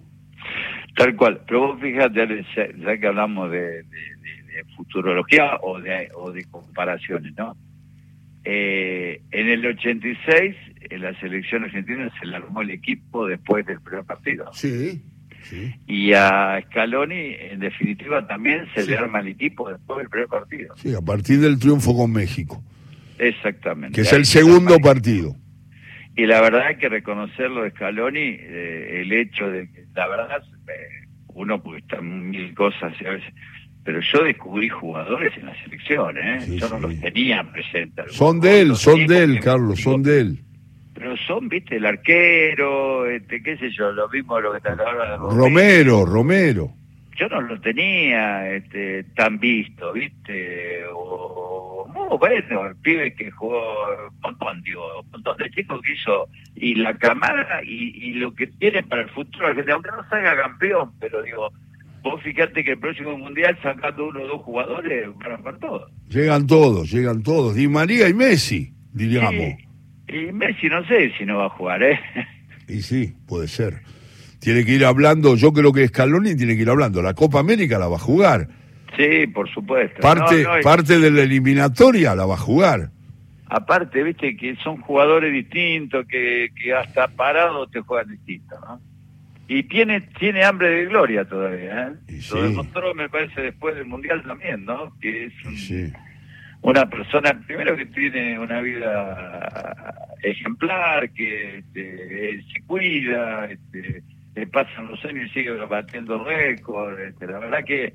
Tal 0.99 1.15
cual, 1.15 1.39
pero 1.47 1.61
vos 1.61 1.79
fíjate, 1.79 2.45
ya 2.77 2.97
que 2.97 3.07
hablamos 3.07 3.49
de, 3.49 3.85
futurología 4.75 5.55
o 5.61 5.79
de, 5.79 6.09
o 6.13 6.29
de 6.33 6.43
comparaciones, 6.43 7.33
¿no? 7.37 7.55
Eh, 8.43 9.21
en 9.31 9.47
el 9.47 9.65
86, 9.65 10.55
en 10.89 11.01
la 11.01 11.17
selección 11.21 11.63
argentina 11.63 12.11
se 12.19 12.25
le 12.25 12.35
armó 12.35 12.61
el 12.61 12.71
equipo 12.71 13.25
después 13.25 13.65
del 13.65 13.79
primer 13.79 14.03
partido. 14.03 14.51
Sí, 14.51 15.01
Y 15.87 16.11
a 16.11 16.61
Scaloni, 16.65 17.33
en 17.49 17.61
definitiva, 17.61 18.27
también 18.27 18.65
se 18.75 18.85
le 18.85 18.97
arma 18.97 19.21
el 19.21 19.29
equipo 19.29 19.69
después 19.69 19.99
del 19.99 20.09
primer 20.09 20.27
partido. 20.27 20.75
Sí, 20.75 20.93
a 20.93 20.99
partir 20.99 21.39
del 21.39 21.57
triunfo 21.59 21.95
con 21.95 22.11
México. 22.11 22.61
Exactamente. 23.17 23.95
Que 23.95 24.01
es 24.01 24.11
el 24.11 24.25
segundo 24.25 24.77
partido. 24.79 25.33
Y 26.19 26.25
la 26.25 26.41
verdad 26.41 26.63
hay 26.67 26.75
que 26.75 26.89
reconocerlo 26.89 27.63
de 27.63 27.71
Scaloni, 27.71 28.19
eh, 28.19 28.99
el 29.03 29.11
hecho 29.13 29.49
de 29.49 29.71
que, 29.71 29.85
la 29.95 30.05
verdad, 30.05 30.43
eh, 30.67 31.07
uno 31.29 31.63
puede 31.63 31.79
estar 31.79 32.01
mil 32.01 32.53
cosas 32.55 32.93
a 33.05 33.09
veces, 33.09 33.33
pero 33.85 34.01
yo 34.01 34.25
descubrí 34.25 34.67
jugadores 34.67 35.31
en 35.37 35.45
la 35.45 35.63
selección, 35.63 36.17
¿eh? 36.17 36.39
yo 36.57 36.67
no 36.67 36.79
los 36.79 36.99
tenía 36.99 37.41
presentes. 37.49 38.11
Son 38.11 38.41
de 38.41 38.59
él, 38.59 38.75
son 38.75 39.07
de 39.07 39.23
él, 39.23 39.39
Carlos, 39.39 39.79
son 39.79 40.03
de 40.03 40.19
él. 40.19 40.39
Pero 40.93 41.15
son, 41.25 41.47
viste, 41.47 41.77
el 41.77 41.85
arquero, 41.85 43.09
este, 43.09 43.41
qué 43.41 43.55
sé 43.55 43.71
yo, 43.71 43.89
lo 43.93 44.09
mismo 44.09 44.41
lo 44.41 44.51
que 44.51 44.57
está 44.57 44.73
ahora. 44.73 45.15
Romero, 45.15 46.05
Romero. 46.05 46.73
Yo 47.15 47.29
no 47.29 47.39
lo 47.39 47.61
tenía 47.61 48.53
este, 48.53 49.05
tan 49.15 49.39
visto, 49.39 49.93
viste, 49.93 50.83
o 50.93 51.78
bueno, 52.17 52.67
el 52.67 52.75
pibe 52.77 53.13
que 53.13 53.29
jugó 53.31 53.61
un 54.09 54.19
montón, 54.21 54.61
digo, 54.63 55.01
un 55.01 55.11
montón 55.11 55.37
de 55.37 55.49
chicos 55.51 55.81
que 55.81 55.93
hizo, 55.93 56.27
y 56.55 56.75
la 56.75 56.97
camada 56.97 57.61
y, 57.63 58.13
lo 58.13 58.33
que 58.33 58.47
tiene 58.47 58.83
para 58.83 59.03
el 59.03 59.09
futuro, 59.09 59.47
aunque 59.47 59.63
no 59.91 60.09
salga 60.09 60.35
campeón, 60.35 60.91
pero 60.99 61.21
digo, 61.21 61.51
vos 62.01 62.21
fíjate 62.23 62.63
que 62.63 62.71
el 62.71 62.79
próximo 62.79 63.17
mundial 63.17 63.57
sacando 63.61 64.07
uno 64.07 64.21
o 64.23 64.27
dos 64.27 64.41
jugadores 64.41 65.09
van 65.17 65.33
a 65.33 65.37
jugar 65.37 65.57
todos. 65.59 65.91
Llegan 66.09 66.47
todos, 66.47 66.91
llegan 66.91 67.21
todos, 67.21 67.55
Di 67.55 67.67
María 67.67 68.09
y 68.09 68.13
Messi, 68.13 68.73
diríamos. 68.93 69.55
y 70.07 70.31
Messi 70.31 70.67
no 70.67 70.85
sé 70.87 71.11
si 71.17 71.25
no 71.25 71.37
va 71.37 71.45
a 71.45 71.49
jugar, 71.49 71.83
¿eh? 71.83 71.99
Y 72.67 72.81
sí, 72.81 73.13
puede 73.27 73.47
ser. 73.47 73.81
Tiene 74.39 74.63
que 74.63 74.73
ir 74.73 74.85
hablando, 74.85 75.35
yo 75.35 75.51
creo 75.51 75.73
que 75.73 75.87
Scaloni 75.87 76.35
tiene 76.35 76.55
que 76.55 76.61
ir 76.61 76.69
hablando, 76.69 77.01
la 77.01 77.13
Copa 77.13 77.39
América 77.39 77.77
la 77.77 77.87
va 77.87 77.97
a 77.97 77.99
jugar 77.99 78.58
Sí, 78.99 79.27
por 79.27 79.49
supuesto. 79.49 80.01
Parte, 80.01 80.45
parte 80.61 80.99
de 80.99 81.09
la 81.09 81.21
eliminatoria 81.21 82.13
la 82.15 82.25
va 82.25 82.33
a 82.33 82.37
jugar. 82.37 82.89
Aparte, 83.47 84.03
viste 84.03 84.35
que 84.35 84.57
son 84.57 84.81
jugadores 84.81 85.31
distintos, 85.31 86.05
que, 86.05 86.49
que 86.53 86.73
hasta 86.73 87.07
parados 87.07 87.71
te 87.71 87.79
juegan 87.79 88.09
distinto, 88.09 88.59
¿no? 88.59 88.81
Y 89.47 89.63
tiene, 89.63 90.01
tiene 90.19 90.43
hambre 90.43 90.69
de 90.69 90.85
gloria 90.87 91.23
todavía, 91.23 91.93
¿eh? 92.09 92.19
Lo 92.29 92.43
demostró, 92.43 92.93
me 92.93 93.07
parece, 93.07 93.41
después 93.41 93.73
del 93.75 93.85
Mundial 93.85 94.21
también, 94.21 94.65
¿no? 94.65 94.93
Que 94.99 95.27
es 95.27 95.33
una 96.61 96.89
persona, 96.89 97.41
primero 97.47 97.77
que 97.77 97.85
tiene 97.85 98.37
una 98.37 98.59
vida 98.59 99.95
ejemplar, 100.23 101.09
que 101.11 101.59
este, 101.59 102.43
se 102.51 102.61
cuida, 102.67 103.45
este, 103.45 104.03
le 104.35 104.45
pasan 104.47 104.87
los 104.87 105.03
años 105.05 105.27
y 105.27 105.29
sigue 105.29 105.51
batiendo 105.51 106.21
récords. 106.21 106.99
Este, 106.99 107.27
la 107.27 107.39
verdad 107.39 107.63
que 107.63 107.93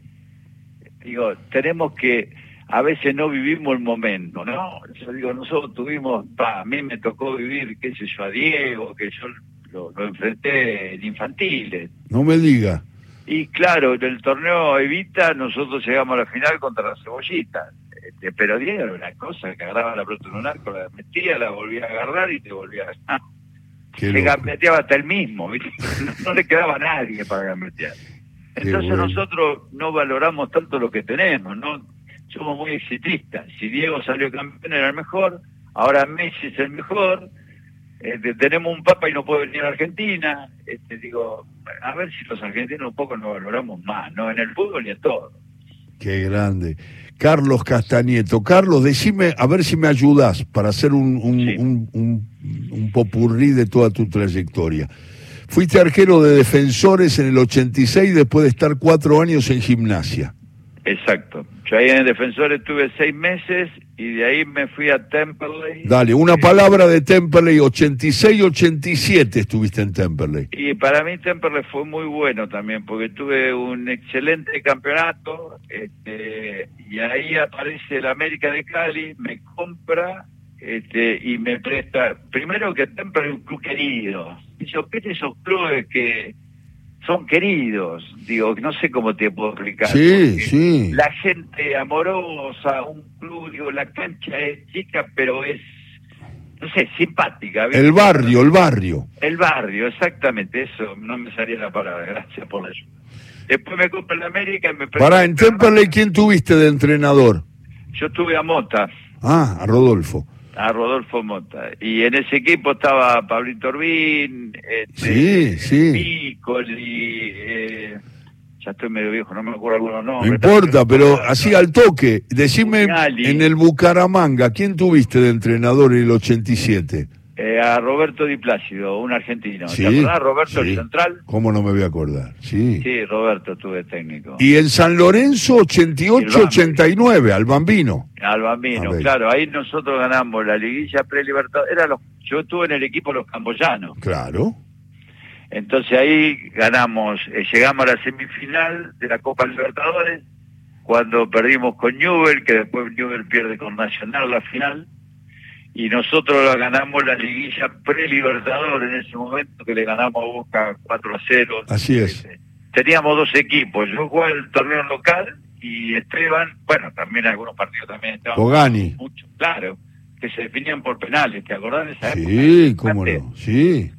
digo, 1.05 1.35
tenemos 1.53 1.95
que, 1.95 2.31
a 2.69 2.83
veces 2.83 3.15
no 3.15 3.29
vivimos 3.29 3.75
el 3.75 3.81
momento, 3.81 4.45
¿no? 4.45 4.81
Yo 4.95 5.13
digo, 5.13 5.33
nosotros 5.33 5.75
tuvimos, 5.75 6.27
a 6.39 6.65
mí 6.65 6.83
me 6.83 6.99
tocó 6.99 7.37
vivir, 7.37 7.79
qué 7.79 7.95
sé 7.95 8.07
yo, 8.07 8.25
a 8.25 8.31
Diego, 8.31 8.95
que 8.95 9.11
yo 9.11 9.29
lo, 9.73 10.07
enfrenté 10.07 10.95
en 10.95 11.05
infantiles. 11.05 11.91
No 12.09 12.25
me 12.25 12.39
diga. 12.39 12.83
Y 13.27 13.47
claro, 13.49 13.95
en 13.95 14.03
el 14.03 14.21
torneo 14.21 14.79
Evita 14.79 15.33
nosotros 15.35 15.87
llegamos 15.87 16.15
a 16.15 16.25
la 16.25 16.27
final 16.27 16.59
contra 16.59 16.91
la 16.91 16.97
Cebollita. 17.03 17.71
Este, 18.07 18.33
pero 18.33 18.59
Diego 18.59 18.85
era 18.85 18.93
una 18.93 19.13
cosa 19.15 19.55
que 19.55 19.65
agarraba 19.65 19.97
la 19.97 20.05
pelota 20.05 20.29
en 20.29 20.35
un 20.35 20.47
arco, 20.47 20.71
la 20.71 20.89
metía, 20.91 21.39
la 21.39 21.51
volvía 21.51 21.85
a 21.85 21.89
agarrar 21.89 22.31
y 22.33 22.41
te 22.41 22.53
volvía 22.53 22.83
a 22.83 22.87
ganar. 22.87 23.21
Gambeteaba 23.97 24.79
hasta 24.79 24.97
el 24.97 25.05
mismo, 25.05 25.49
no, 26.25 26.35
le 26.35 26.47
quedaba 26.47 26.75
a 26.75 26.79
nadie 26.79 27.25
para 27.25 27.45
gambetear. 27.45 27.95
Entonces 28.55 28.97
nosotros 28.97 29.63
no 29.73 29.93
valoramos 29.93 30.51
tanto 30.51 30.79
lo 30.79 30.91
que 30.91 31.03
tenemos, 31.03 31.57
no 31.57 31.87
somos 32.29 32.57
muy 32.57 32.73
exitistas. 32.73 33.47
Si 33.59 33.69
Diego 33.69 34.03
salió 34.03 34.31
campeón 34.31 34.73
era 34.73 34.89
el 34.89 34.95
mejor, 34.95 35.41
ahora 35.75 36.07
Messi 36.07 36.49
es 36.49 36.59
el 36.59 36.71
mejor, 36.71 37.31
este, 38.01 38.35
tenemos 38.35 38.77
un 38.77 38.85
papa 38.85 39.09
y 39.09 39.13
no 39.13 39.25
puede 39.25 39.47
venir 39.47 39.63
a 39.63 39.69
Argentina. 39.69 40.49
Este, 40.67 40.99
digo, 40.99 41.47
a 41.83 41.95
ver 41.95 42.11
si 42.11 42.25
los 42.27 42.43
argentinos 42.43 42.89
un 42.89 42.95
poco 42.95 43.17
nos 43.17 43.35
valoramos 43.35 43.83
más, 43.85 44.13
¿no? 44.13 44.31
En 44.31 44.39
el 44.39 44.53
fútbol 44.55 44.87
y 44.87 44.91
en 44.91 45.01
todo. 45.01 45.33
Qué 45.99 46.25
grande. 46.25 46.77
Carlos 47.17 47.65
Castañeto. 47.65 48.43
Carlos, 48.43 48.85
decime, 48.85 49.35
a 49.39 49.47
ver 49.47 49.65
si 49.65 49.77
me 49.77 49.89
ayudas 49.89 50.45
para 50.45 50.69
hacer 50.69 50.93
un, 50.93 51.17
un, 51.17 51.89
un, 51.93 52.29
un 52.71 52.93
popurrí 52.93 53.53
de 53.53 53.67
toda 53.67 53.91
tu 53.91 54.09
trayectoria. 54.09 54.89
Fuiste 55.55 55.79
arquero 55.79 56.21
de 56.21 56.35
defensores 56.35 57.21
en 57.21 57.29
el 57.29 57.39
86 57.39 58.13
después 58.13 58.43
de 58.43 58.49
estar 58.49 58.77
cuatro 58.77 59.23
años 59.23 59.49
en 59.51 59.61
gimnasia. 59.61 60.35
Exacto. 60.85 61.47
Yo 61.67 61.77
ahí 61.79 61.91
en 61.91 62.05
defensores 62.05 62.59
estuve 62.59 62.91
seis 62.99 63.15
meses 63.15 63.71
y 63.97 64.15
de 64.15 64.25
ahí 64.25 64.45
me 64.45 64.67
fui 64.67 64.91
a 64.91 65.09
Temperley. 65.09 65.85
Dale, 65.85 66.13
una 66.13 66.37
palabra 66.39 66.89
de 66.89 67.03
Temperley, 67.03 67.59
86-87 67.59 69.37
estuviste 69.37 69.83
en 69.83 69.93
Temperley. 69.93 70.49
Y 70.51 70.75
para 70.75 71.05
mí 71.05 71.19
Temperley 71.19 71.63
fue 71.71 71.85
muy 71.85 72.07
bueno 72.07 72.49
también, 72.49 72.85
porque 72.85 73.11
tuve 73.11 73.55
un 73.55 73.89
excelente 73.89 74.61
campeonato, 74.61 75.61
este, 75.69 76.69
y 76.91 76.99
ahí 76.99 77.37
aparece 77.37 77.99
el 77.99 78.07
América 78.07 78.51
de 78.51 78.65
Cali, 78.65 79.15
me 79.19 79.41
compra 79.55 80.27
este, 80.65 81.21
y 81.23 81.37
me 81.37 81.61
presta, 81.61 82.17
primero 82.31 82.73
que 82.73 82.87
siempre 82.87 83.29
es 83.29 83.35
un 83.35 83.41
club 83.43 83.61
querido. 83.61 84.37
Yo, 84.67 84.89
¿qué 84.89 84.99
esos 85.05 85.37
clubes 85.43 85.87
que 85.89 86.35
son 87.07 87.27
queridos? 87.27 88.05
Digo, 88.27 88.55
no 88.61 88.73
sé 88.73 88.91
cómo 88.91 89.15
te 89.15 89.31
puedo 89.31 89.51
explicar. 89.51 89.89
Sí, 89.89 90.41
sí. 90.41 90.93
La 90.93 91.11
gente 91.13 91.77
amorosa, 91.77 92.83
un 92.83 93.03
club, 93.19 93.51
digo, 93.51 93.71
la 93.71 93.87
cancha 93.87 94.39
es 94.39 94.67
chica, 94.73 95.07
pero 95.15 95.45
es, 95.45 95.61
no 96.61 96.69
sé, 96.71 96.89
simpática. 96.97 97.67
El 97.67 97.93
barrio, 97.93 98.43
el 98.43 98.51
barrio. 98.51 99.07
El 99.21 99.37
barrio, 99.37 99.89
exactamente, 99.89 100.63
eso, 100.63 100.97
no 100.97 101.19
me 101.19 101.35
salía 101.35 101.59
la 101.59 101.71
palabra, 101.71 102.07
gracias 102.07 102.47
por 102.49 102.63
la 102.63 102.69
ayuda. 102.69 102.91
Después 103.49 103.77
me 103.77 103.91
compré 103.91 104.17
la 104.17 104.27
América 104.27 104.71
y 104.71 104.75
me... 104.75 104.89
Pará, 104.89 105.25
en 105.25 105.37
Temperley, 105.37 105.89
¿quién 105.89 106.13
tuviste 106.13 106.57
de 106.57 106.69
entrenador? 106.69 107.45
Yo 107.93 108.11
tuve 108.11 108.37
a 108.37 108.43
Mota. 108.43 108.89
Ah, 109.23 109.59
a 109.61 109.67
Rodolfo 109.67 110.27
a 110.57 110.73
Rodolfo 110.73 111.23
Mota. 111.23 111.71
Y 111.81 112.03
en 112.03 112.15
ese 112.15 112.37
equipo 112.37 112.73
estaba 112.73 113.27
Pablito 113.27 113.69
Orbín, 113.69 114.53
este, 114.89 115.59
sí, 115.59 115.59
sí. 115.59 115.93
Piccoli, 115.93 117.33
eh, 117.35 117.99
ya 118.65 118.71
estoy 118.71 118.89
medio 118.89 119.11
viejo, 119.11 119.35
no 119.35 119.43
me 119.43 119.51
acuerdo 119.51 119.77
algunos 119.77 120.05
nombres. 120.05 120.31
No 120.31 120.35
importa, 120.35 120.87
pero 120.87 121.21
así 121.23 121.55
al 121.55 121.73
toque, 121.73 122.23
decime 122.29 122.87
en 123.19 123.43
el 123.43 123.55
Bucaramanga, 123.55 124.51
¿quién 124.51 124.77
tuviste 124.77 125.21
de 125.21 125.31
entrenador 125.31 125.93
en 125.93 126.05
el 126.05 126.11
87? 126.11 127.09
Eh, 127.37 127.61
a 127.61 127.81
Roberto 127.81 128.27
Di 128.27 128.37
Plácido, 128.37 128.99
un 128.99 129.13
argentino. 129.13 129.67
¿Te 129.67 129.87
acordás, 129.87 130.19
Roberto, 130.21 130.61
el 130.61 130.77
central? 130.77 131.23
¿Cómo 131.27 131.51
no 131.51 131.65
me 131.65 131.73
voy 131.73 131.83
a 131.83 131.87
acordar? 131.87 132.33
Sí. 132.39 132.81
Sí, 132.81 133.05
Roberto 133.07 133.57
tuve 133.57 133.83
técnico. 133.83 134.37
Y 134.39 134.55
en 134.55 134.69
San 134.69 134.97
Lorenzo, 134.97 135.57
88-89, 135.59 137.33
al 137.33 137.45
Bambino. 137.45 138.09
Al 138.23 138.41
Bambino, 138.41 138.91
claro. 138.99 139.33
Ahí 139.33 139.49
nosotros 139.49 139.99
ganamos 139.99 140.47
la 140.47 140.57
liguilla 140.57 141.03
pre-libertadores. 141.03 141.73
Era 141.73 141.89
los, 141.89 142.01
yo 142.21 142.39
estuve 142.41 142.67
en 142.67 142.73
el 142.73 142.85
equipo 142.85 143.13
Los 143.13 143.27
Camboyanos. 143.27 143.99
Claro. 143.99 144.55
Entonces 145.51 145.99
ahí 145.99 146.37
ganamos, 146.51 147.21
eh, 147.33 147.45
llegamos 147.53 147.85
a 147.87 147.97
la 147.97 148.03
semifinal 148.05 148.93
de 148.99 149.09
la 149.09 149.19
Copa 149.19 149.45
Libertadores, 149.47 150.23
cuando 150.85 151.29
perdimos 151.29 151.75
con 151.77 151.99
Newell, 151.99 152.45
que 152.45 152.55
después 152.55 152.93
Newell 152.93 153.27
pierde 153.27 153.59
con 153.59 153.75
Nacional 153.75 154.31
la 154.31 154.41
final 154.41 154.87
y 155.75 155.89
nosotros 155.89 156.57
ganamos 156.57 157.05
la 157.05 157.17
liguilla 157.17 157.69
pre-libertador 157.85 158.83
en 158.85 159.01
ese 159.01 159.17
momento 159.17 159.65
que 159.65 159.75
le 159.75 159.85
ganamos 159.85 160.23
a 160.23 160.27
Boca 160.27 160.77
4 160.85 161.17
a 161.17 161.21
0. 161.27 161.63
Así 161.69 161.99
es. 161.99 162.25
Este, 162.25 162.41
teníamos 162.73 163.17
dos 163.17 163.31
equipos, 163.35 163.89
yo 163.91 164.09
jugaba 164.09 164.31
el 164.31 164.51
torneo 164.53 164.85
local 164.85 165.37
y 165.61 165.95
Esteban, 165.95 166.57
bueno, 166.67 166.93
también 166.95 167.27
algunos 167.27 167.57
partidos 167.57 167.89
también 167.89 168.15
estaban. 168.15 168.37
Pogani. 168.37 168.95
Mucho, 168.99 169.27
claro, 169.37 169.77
que 170.21 170.31
se 170.31 170.43
definían 170.43 170.83
por 170.83 170.99
penales, 170.99 171.45
¿te 171.45 171.55
acordás 171.55 171.87
de 171.87 171.93
esa 171.93 172.13
época? 172.13 172.31
Sí, 172.31 172.75
cómo 172.77 173.05
no, 173.05 173.33
sí. 173.35 173.91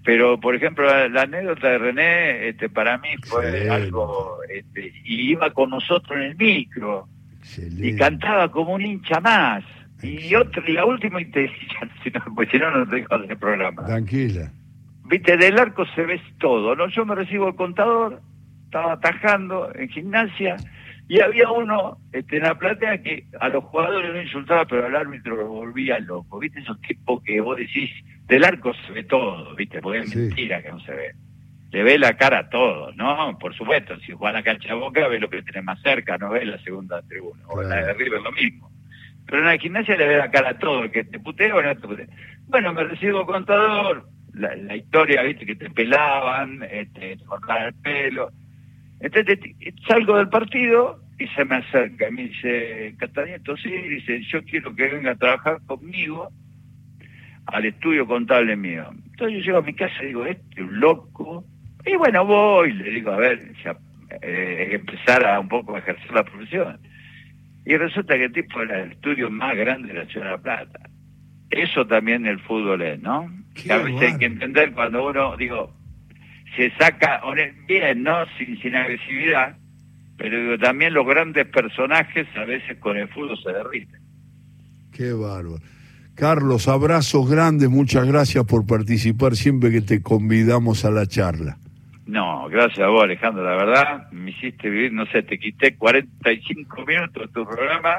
Pero, 0.03 0.39
por 0.39 0.55
ejemplo, 0.55 0.85
la, 1.09 1.23
anécdota 1.23 1.67
de 1.67 1.77
René, 1.79 2.49
este, 2.49 2.69
para 2.69 2.97
mí 2.99 3.09
fue 3.25 3.69
algo, 3.69 4.37
este, 4.47 4.93
y 5.03 5.31
iba 5.31 5.49
con 5.49 5.71
nosotros 5.71 6.15
en 6.15 6.23
el 6.23 6.35
micro, 6.37 7.09
y 7.57 7.95
cantaba 7.95 8.51
como 8.51 8.73
un 8.73 8.85
hincha 8.85 9.19
más. 9.19 9.63
Y, 10.03 10.35
otro, 10.35 10.63
y 10.67 10.73
la 10.73 10.85
última 10.85 11.19
no, 11.19 12.35
pues 12.35 12.49
si 12.51 12.59
no, 12.59 12.71
no 12.71 12.85
dejo 12.85 13.15
el 13.15 13.37
programa. 13.37 13.85
Tranquila. 13.85 14.51
Viste, 15.05 15.37
del 15.37 15.57
arco 15.57 15.85
se 15.95 16.03
ves 16.03 16.21
todo, 16.39 16.75
¿no? 16.75 16.87
Yo 16.89 17.05
me 17.05 17.15
recibo 17.15 17.47
el 17.47 17.55
contador, 17.55 18.21
estaba 18.65 18.93
atajando 18.93 19.73
en 19.73 19.89
gimnasia, 19.89 20.57
y 21.07 21.21
había 21.21 21.49
uno 21.49 21.97
este, 22.11 22.37
en 22.37 22.43
la 22.43 22.55
platea 22.55 23.01
que 23.01 23.25
a 23.39 23.47
los 23.47 23.63
jugadores 23.63 24.13
no 24.13 24.21
insultaba, 24.21 24.65
pero 24.65 24.85
al 24.85 24.95
árbitro 24.95 25.37
lo 25.37 25.47
volvía 25.47 25.99
loco. 25.99 26.39
¿Viste? 26.39 26.59
Esos 26.59 26.79
tipos 26.81 27.23
que 27.23 27.39
vos 27.39 27.57
decís, 27.57 27.89
del 28.27 28.43
arco 28.43 28.73
se 28.85 28.91
ve 28.91 29.03
todo, 29.03 29.55
¿viste? 29.55 29.81
Porque 29.81 29.99
es 29.99 30.15
mentira 30.15 30.61
que 30.61 30.69
no 30.69 30.79
se 30.81 30.91
ve. 30.91 31.15
Le 31.77 31.83
ve 31.83 31.99
la 31.99 32.17
cara 32.17 32.39
a 32.39 32.49
todos, 32.49 32.95
¿no? 32.95 33.37
Por 33.37 33.55
supuesto, 33.55 33.99
si 33.99 34.11
juega 34.11 34.39
la 34.39 34.41
cancha 34.41 34.69
de 34.69 34.73
boca, 34.73 35.07
ve 35.07 35.19
lo 35.19 35.29
que 35.29 35.43
tiene 35.43 35.61
más 35.61 35.79
cerca, 35.83 36.17
no 36.17 36.31
ve 36.31 36.43
la 36.43 36.57
segunda 36.63 37.03
tribuna. 37.03 37.43
O 37.49 37.61
la 37.61 37.75
de 37.75 37.91
arriba 37.91 38.17
es 38.17 38.23
lo 38.23 38.31
mismo. 38.31 38.71
Pero 39.27 39.37
en 39.37 39.45
la 39.45 39.57
gimnasia 39.59 39.95
le 39.95 40.07
ve 40.07 40.17
la 40.17 40.31
cara 40.31 40.49
a 40.49 40.57
todo, 40.57 40.89
que 40.89 41.03
te 41.03 41.19
putea 41.19 41.53
o 41.53 41.61
no 41.61 41.75
te 41.75 41.87
putea. 41.87 42.07
Bueno, 42.47 42.73
me 42.73 42.83
recibo 42.83 43.27
contador, 43.27 44.09
la, 44.33 44.75
historia, 44.75 45.21
viste, 45.21 45.45
que 45.45 45.55
te 45.55 45.69
pelaban, 45.69 46.63
este, 46.63 47.17
te 47.17 47.25
cortaban 47.25 47.67
el 47.67 47.75
pelo. 47.75 48.31
Entonces 48.99 49.37
salgo 49.87 50.17
del 50.17 50.29
partido 50.29 50.99
y 51.19 51.27
se 51.27 51.45
me 51.45 51.57
acerca 51.57 52.09
y 52.09 52.11
me 52.11 52.23
dice, 52.23 52.95
Catanieto, 52.97 53.55
sí, 53.55 53.69
dice, 53.69 54.23
yo 54.23 54.43
quiero 54.45 54.73
que 54.73 54.87
venga 54.87 55.11
a 55.11 55.15
trabajar 55.15 55.59
conmigo 55.67 56.29
al 57.45 57.65
estudio 57.65 58.07
contable 58.07 58.55
mío. 58.55 58.89
Entonces 59.11 59.37
yo 59.37 59.45
llego 59.45 59.57
a 59.59 59.61
mi 59.61 59.75
casa 59.75 59.93
y 60.01 60.07
digo, 60.07 60.25
este 60.25 60.63
un 60.63 60.79
loco. 60.79 61.45
Y 61.87 61.95
bueno, 61.95 62.25
voy, 62.25 62.73
le 62.73 62.91
digo, 62.91 63.11
a 63.11 63.17
ver, 63.17 63.53
ya, 63.63 63.77
eh, 64.21 64.69
empezar 64.73 65.25
a 65.25 65.39
un 65.39 65.47
poco 65.47 65.75
a 65.75 65.79
ejercer 65.79 66.11
la 66.11 66.23
profesión. 66.23 66.79
Y 67.65 67.75
resulta 67.77 68.15
que 68.15 68.25
el 68.25 68.33
tipo 68.33 68.61
era 68.61 68.83
el 68.83 68.91
estudio 68.93 69.29
más 69.29 69.55
grande 69.55 69.89
de 69.89 69.93
la 69.93 70.05
ciudad 70.05 70.25
de 70.25 70.31
La 70.31 70.37
Plata. 70.37 70.79
Eso 71.49 71.85
también 71.87 72.25
el 72.25 72.39
fútbol 72.39 72.81
es, 72.81 73.01
¿no? 73.01 73.31
a 73.69 73.77
veces 73.77 74.13
hay 74.13 74.17
que 74.19 74.25
entender 74.25 74.71
cuando 74.73 75.07
uno, 75.07 75.35
digo, 75.35 75.73
se 76.55 76.71
saca 76.77 77.21
bien, 77.67 78.03
¿no? 78.03 78.25
Sin, 78.37 78.59
sin 78.61 78.75
agresividad, 78.75 79.57
pero 80.17 80.39
digo, 80.39 80.57
también 80.59 80.93
los 80.93 81.07
grandes 81.07 81.47
personajes 81.47 82.27
a 82.35 82.45
veces 82.45 82.77
con 82.79 82.97
el 82.97 83.07
fútbol 83.09 83.37
se 83.41 83.51
derriten. 83.51 84.01
Qué 84.91 85.13
bárbaro. 85.13 85.59
Carlos, 86.15 86.67
abrazos 86.67 87.29
grandes, 87.29 87.69
muchas 87.69 88.07
gracias 88.07 88.43
por 88.45 88.65
participar 88.65 89.35
siempre 89.35 89.71
que 89.71 89.81
te 89.81 90.01
convidamos 90.01 90.85
a 90.85 90.91
la 90.91 91.05
charla. 91.05 91.59
No, 92.07 92.47
gracias 92.49 92.79
a 92.79 92.87
vos, 92.87 93.03
Alejandro. 93.03 93.43
La 93.43 93.55
verdad, 93.55 94.11
me 94.11 94.31
hiciste 94.31 94.69
vivir, 94.69 94.93
no 94.93 95.05
sé, 95.07 95.23
te 95.23 95.37
quité 95.37 95.75
45 95.75 96.85
minutos 96.85 97.27
de 97.27 97.33
tu 97.33 97.45
programa, 97.45 97.97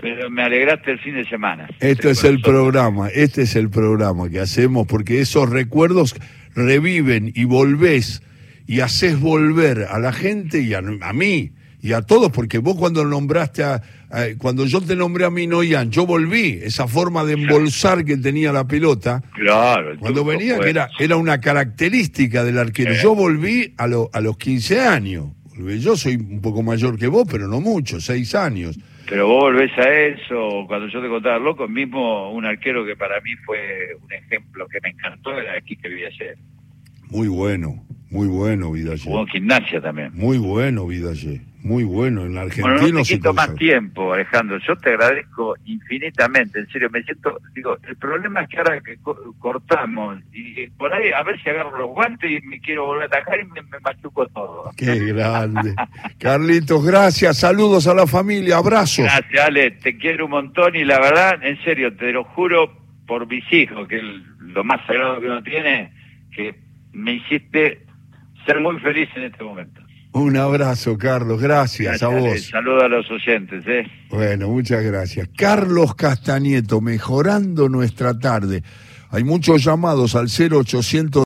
pero 0.00 0.28
me 0.28 0.42
alegraste 0.42 0.90
el 0.90 0.98
fin 0.98 1.14
de 1.14 1.24
semana. 1.24 1.68
Este 1.78 2.10
es 2.10 2.24
el 2.24 2.40
programa, 2.40 3.08
este 3.08 3.42
es 3.42 3.54
el 3.54 3.70
programa 3.70 4.28
que 4.28 4.40
hacemos, 4.40 4.86
porque 4.88 5.20
esos 5.20 5.48
recuerdos 5.48 6.16
reviven 6.54 7.32
y 7.34 7.44
volvés 7.44 8.22
y 8.66 8.80
haces 8.80 9.20
volver 9.20 9.86
a 9.88 10.00
la 10.00 10.12
gente 10.12 10.60
y 10.60 10.74
a, 10.74 10.78
a 10.78 11.12
mí 11.12 11.52
y 11.80 11.92
a 11.92 12.02
todos, 12.02 12.30
porque 12.30 12.58
vos 12.58 12.76
cuando 12.76 13.04
nombraste 13.04 13.62
a, 13.62 13.82
cuando 14.38 14.64
yo 14.66 14.80
te 14.80 14.96
nombré 14.96 15.26
a 15.26 15.30
Minoyan, 15.30 15.90
yo 15.90 16.06
volví, 16.06 16.58
esa 16.62 16.88
forma 16.88 17.24
de 17.24 17.34
embolsar 17.34 18.04
que 18.04 18.16
tenía 18.16 18.52
la 18.52 18.66
pelota. 18.66 19.22
Claro. 19.34 19.96
Cuando 19.98 20.24
venía, 20.24 20.58
que 20.58 20.70
era, 20.70 20.88
era 20.98 21.16
una 21.16 21.40
característica 21.40 22.42
del 22.42 22.58
arquero. 22.58 22.94
Yo 22.94 23.14
volví 23.14 23.74
a, 23.76 23.84
a 23.84 24.20
los 24.20 24.36
15 24.38 24.80
años. 24.80 25.26
Yo 25.56 25.96
soy 25.96 26.16
un 26.16 26.40
poco 26.40 26.62
mayor 26.62 26.98
que 26.98 27.08
vos, 27.08 27.26
pero 27.30 27.48
no 27.48 27.60
mucho, 27.60 28.00
6 28.00 28.34
años. 28.34 28.78
Pero 29.08 29.26
vos 29.26 29.44
volvés 29.44 29.72
a 29.78 29.90
eso, 29.90 30.64
cuando 30.66 30.86
yo 30.88 31.00
te 31.00 31.08
contaba 31.08 31.38
loco, 31.38 31.66
mismo 31.66 32.30
un 32.30 32.44
arquero 32.44 32.84
que 32.84 32.94
para 32.94 33.20
mí 33.22 33.34
fue 33.46 33.96
un 34.02 34.12
ejemplo 34.12 34.66
que 34.68 34.78
me 34.82 34.90
encantó 34.90 35.38
era 35.38 35.54
aquí 35.56 35.76
que 35.76 35.88
vivía 35.88 36.08
ayer. 36.08 36.36
Muy 37.08 37.28
bueno, 37.28 37.86
muy 38.10 38.28
bueno 38.28 38.70
Vidalle. 38.70 39.02
Jugó 39.02 39.20
en 39.22 39.28
gimnasia 39.28 39.80
también. 39.80 40.10
Muy 40.12 40.36
bueno 40.36 40.86
Vidalle. 40.86 41.40
Muy 41.62 41.82
bueno, 41.82 42.24
en 42.24 42.34
la 42.34 42.42
Argentina 42.42 42.76
bueno, 42.80 42.98
no 42.98 43.02
te 43.02 43.14
quito 43.14 43.34
más 43.34 43.54
tiempo, 43.56 44.12
Alejandro. 44.12 44.58
Yo 44.66 44.76
te 44.76 44.90
agradezco 44.90 45.56
infinitamente, 45.64 46.60
en 46.60 46.68
serio. 46.68 46.88
Me 46.90 47.02
siento, 47.02 47.40
digo, 47.54 47.76
el 47.86 47.96
problema 47.96 48.42
es 48.42 48.48
que 48.48 48.58
ahora 48.58 48.80
que 48.80 48.96
cortamos 49.38 50.18
y 50.32 50.68
por 50.70 50.92
ahí 50.92 51.10
a 51.10 51.22
ver 51.24 51.40
si 51.42 51.50
agarro 51.50 51.76
los 51.76 51.88
guantes 51.88 52.30
y 52.30 52.46
me 52.46 52.60
quiero 52.60 52.86
volver 52.86 53.04
a 53.04 53.06
atacar 53.06 53.40
y 53.40 53.44
me, 53.46 53.62
machuco 53.80 54.26
todo. 54.28 54.70
Qué 54.76 54.98
grande. 55.12 55.74
Carlitos, 56.18 56.84
gracias. 56.84 57.38
Saludos 57.38 57.88
a 57.88 57.94
la 57.94 58.06
familia. 58.06 58.58
Abrazos. 58.58 59.04
Gracias, 59.04 59.44
Ale. 59.44 59.72
Te 59.72 59.98
quiero 59.98 60.26
un 60.26 60.30
montón 60.30 60.76
y 60.76 60.84
la 60.84 61.00
verdad, 61.00 61.42
en 61.42 61.60
serio, 61.64 61.94
te 61.96 62.12
lo 62.12 62.22
juro 62.24 62.72
por 63.06 63.26
mis 63.26 63.44
hijos, 63.52 63.88
que 63.88 63.96
es 63.96 64.04
lo 64.38 64.62
más 64.62 64.86
sagrado 64.86 65.20
que 65.20 65.26
uno 65.26 65.42
tiene, 65.42 65.92
que 66.30 66.54
me 66.92 67.14
hiciste 67.14 67.84
ser 68.46 68.60
muy 68.60 68.78
feliz 68.78 69.08
en 69.16 69.24
este 69.24 69.42
momento. 69.42 69.87
Un 70.12 70.36
abrazo, 70.36 70.96
Carlos. 70.96 71.40
Gracias, 71.40 72.02
a 72.02 72.08
vos. 72.08 72.42
Saludos 72.42 72.82
a 72.82 72.88
los 72.88 73.10
oyentes. 73.10 73.64
¿eh? 73.66 73.86
Bueno, 74.10 74.48
muchas 74.48 74.82
gracias. 74.82 75.28
Carlos 75.36 75.94
Castañeto, 75.94 76.80
mejorando 76.80 77.68
nuestra 77.68 78.18
tarde. 78.18 78.62
Hay 79.10 79.24
muchos 79.24 79.64
llamados 79.64 80.14
al 80.14 80.28
0800. 80.28 81.10